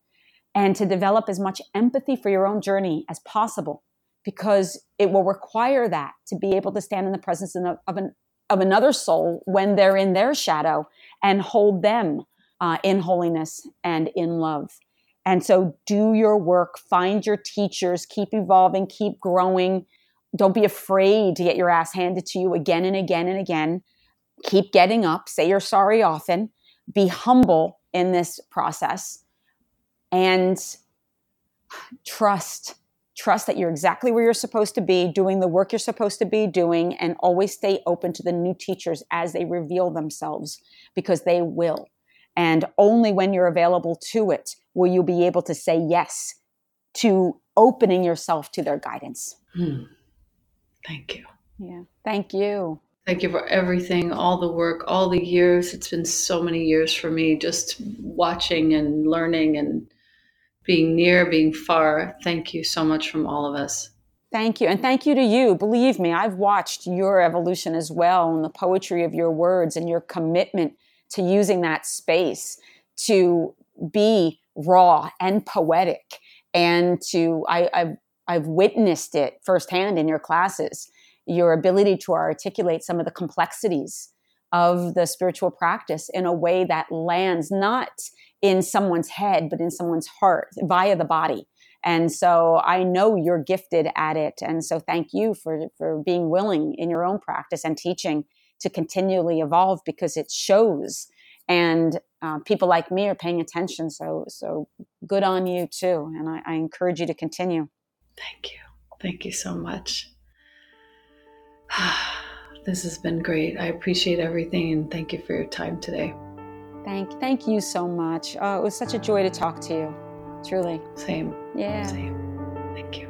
[0.54, 3.82] and to develop as much empathy for your own journey as possible,
[4.24, 8.14] because it will require that to be able to stand in the presence of, an,
[8.50, 10.88] of another soul when they're in their shadow
[11.22, 12.22] and hold them
[12.60, 14.70] uh, in holiness and in love.
[15.26, 19.86] And so do your work, find your teachers, keep evolving, keep growing.
[20.36, 23.82] don't be afraid to get your ass handed to you again and again and again.
[24.44, 26.50] Keep getting up, say you're sorry often,
[26.92, 29.24] be humble in this process,
[30.12, 30.58] and
[32.06, 32.76] trust.
[33.16, 36.24] Trust that you're exactly where you're supposed to be, doing the work you're supposed to
[36.24, 40.62] be doing, and always stay open to the new teachers as they reveal themselves
[40.94, 41.86] because they will.
[42.40, 46.36] And only when you're available to it will you be able to say yes
[46.94, 49.36] to opening yourself to their guidance.
[49.54, 49.82] Hmm.
[50.86, 51.26] Thank you.
[51.58, 51.82] Yeah.
[52.02, 52.80] Thank you.
[53.04, 55.74] Thank you for everything, all the work, all the years.
[55.74, 59.86] It's been so many years for me just watching and learning and
[60.64, 62.16] being near, being far.
[62.24, 63.90] Thank you so much from all of us.
[64.32, 64.68] Thank you.
[64.68, 65.56] And thank you to you.
[65.56, 69.90] Believe me, I've watched your evolution as well and the poetry of your words and
[69.90, 70.74] your commitment
[71.12, 72.58] to using that space
[72.96, 73.54] to
[73.92, 76.18] be raw and poetic
[76.52, 77.96] and to I, I've
[78.28, 80.88] I've witnessed it firsthand in your classes,
[81.26, 84.10] your ability to articulate some of the complexities
[84.52, 87.90] of the spiritual practice in a way that lands not
[88.42, 91.46] in someone's head, but in someone's heart via the body.
[91.84, 94.34] And so I know you're gifted at it.
[94.42, 98.24] And so thank you for, for being willing in your own practice and teaching
[98.60, 101.08] to continually evolve because it shows
[101.48, 103.90] and uh, people like me are paying attention.
[103.90, 104.68] So, so
[105.06, 106.12] good on you too.
[106.16, 107.68] And I, I encourage you to continue.
[108.16, 108.58] Thank you.
[109.00, 110.12] Thank you so much.
[112.64, 113.58] this has been great.
[113.58, 116.14] I appreciate everything and thank you for your time today.
[116.84, 118.36] Thank, thank you so much.
[118.40, 119.94] Oh, it was such a joy to talk to you.
[120.46, 120.80] Truly.
[120.94, 121.34] Same.
[121.56, 121.86] Yeah.
[121.86, 122.16] Same.
[122.74, 123.09] Thank you.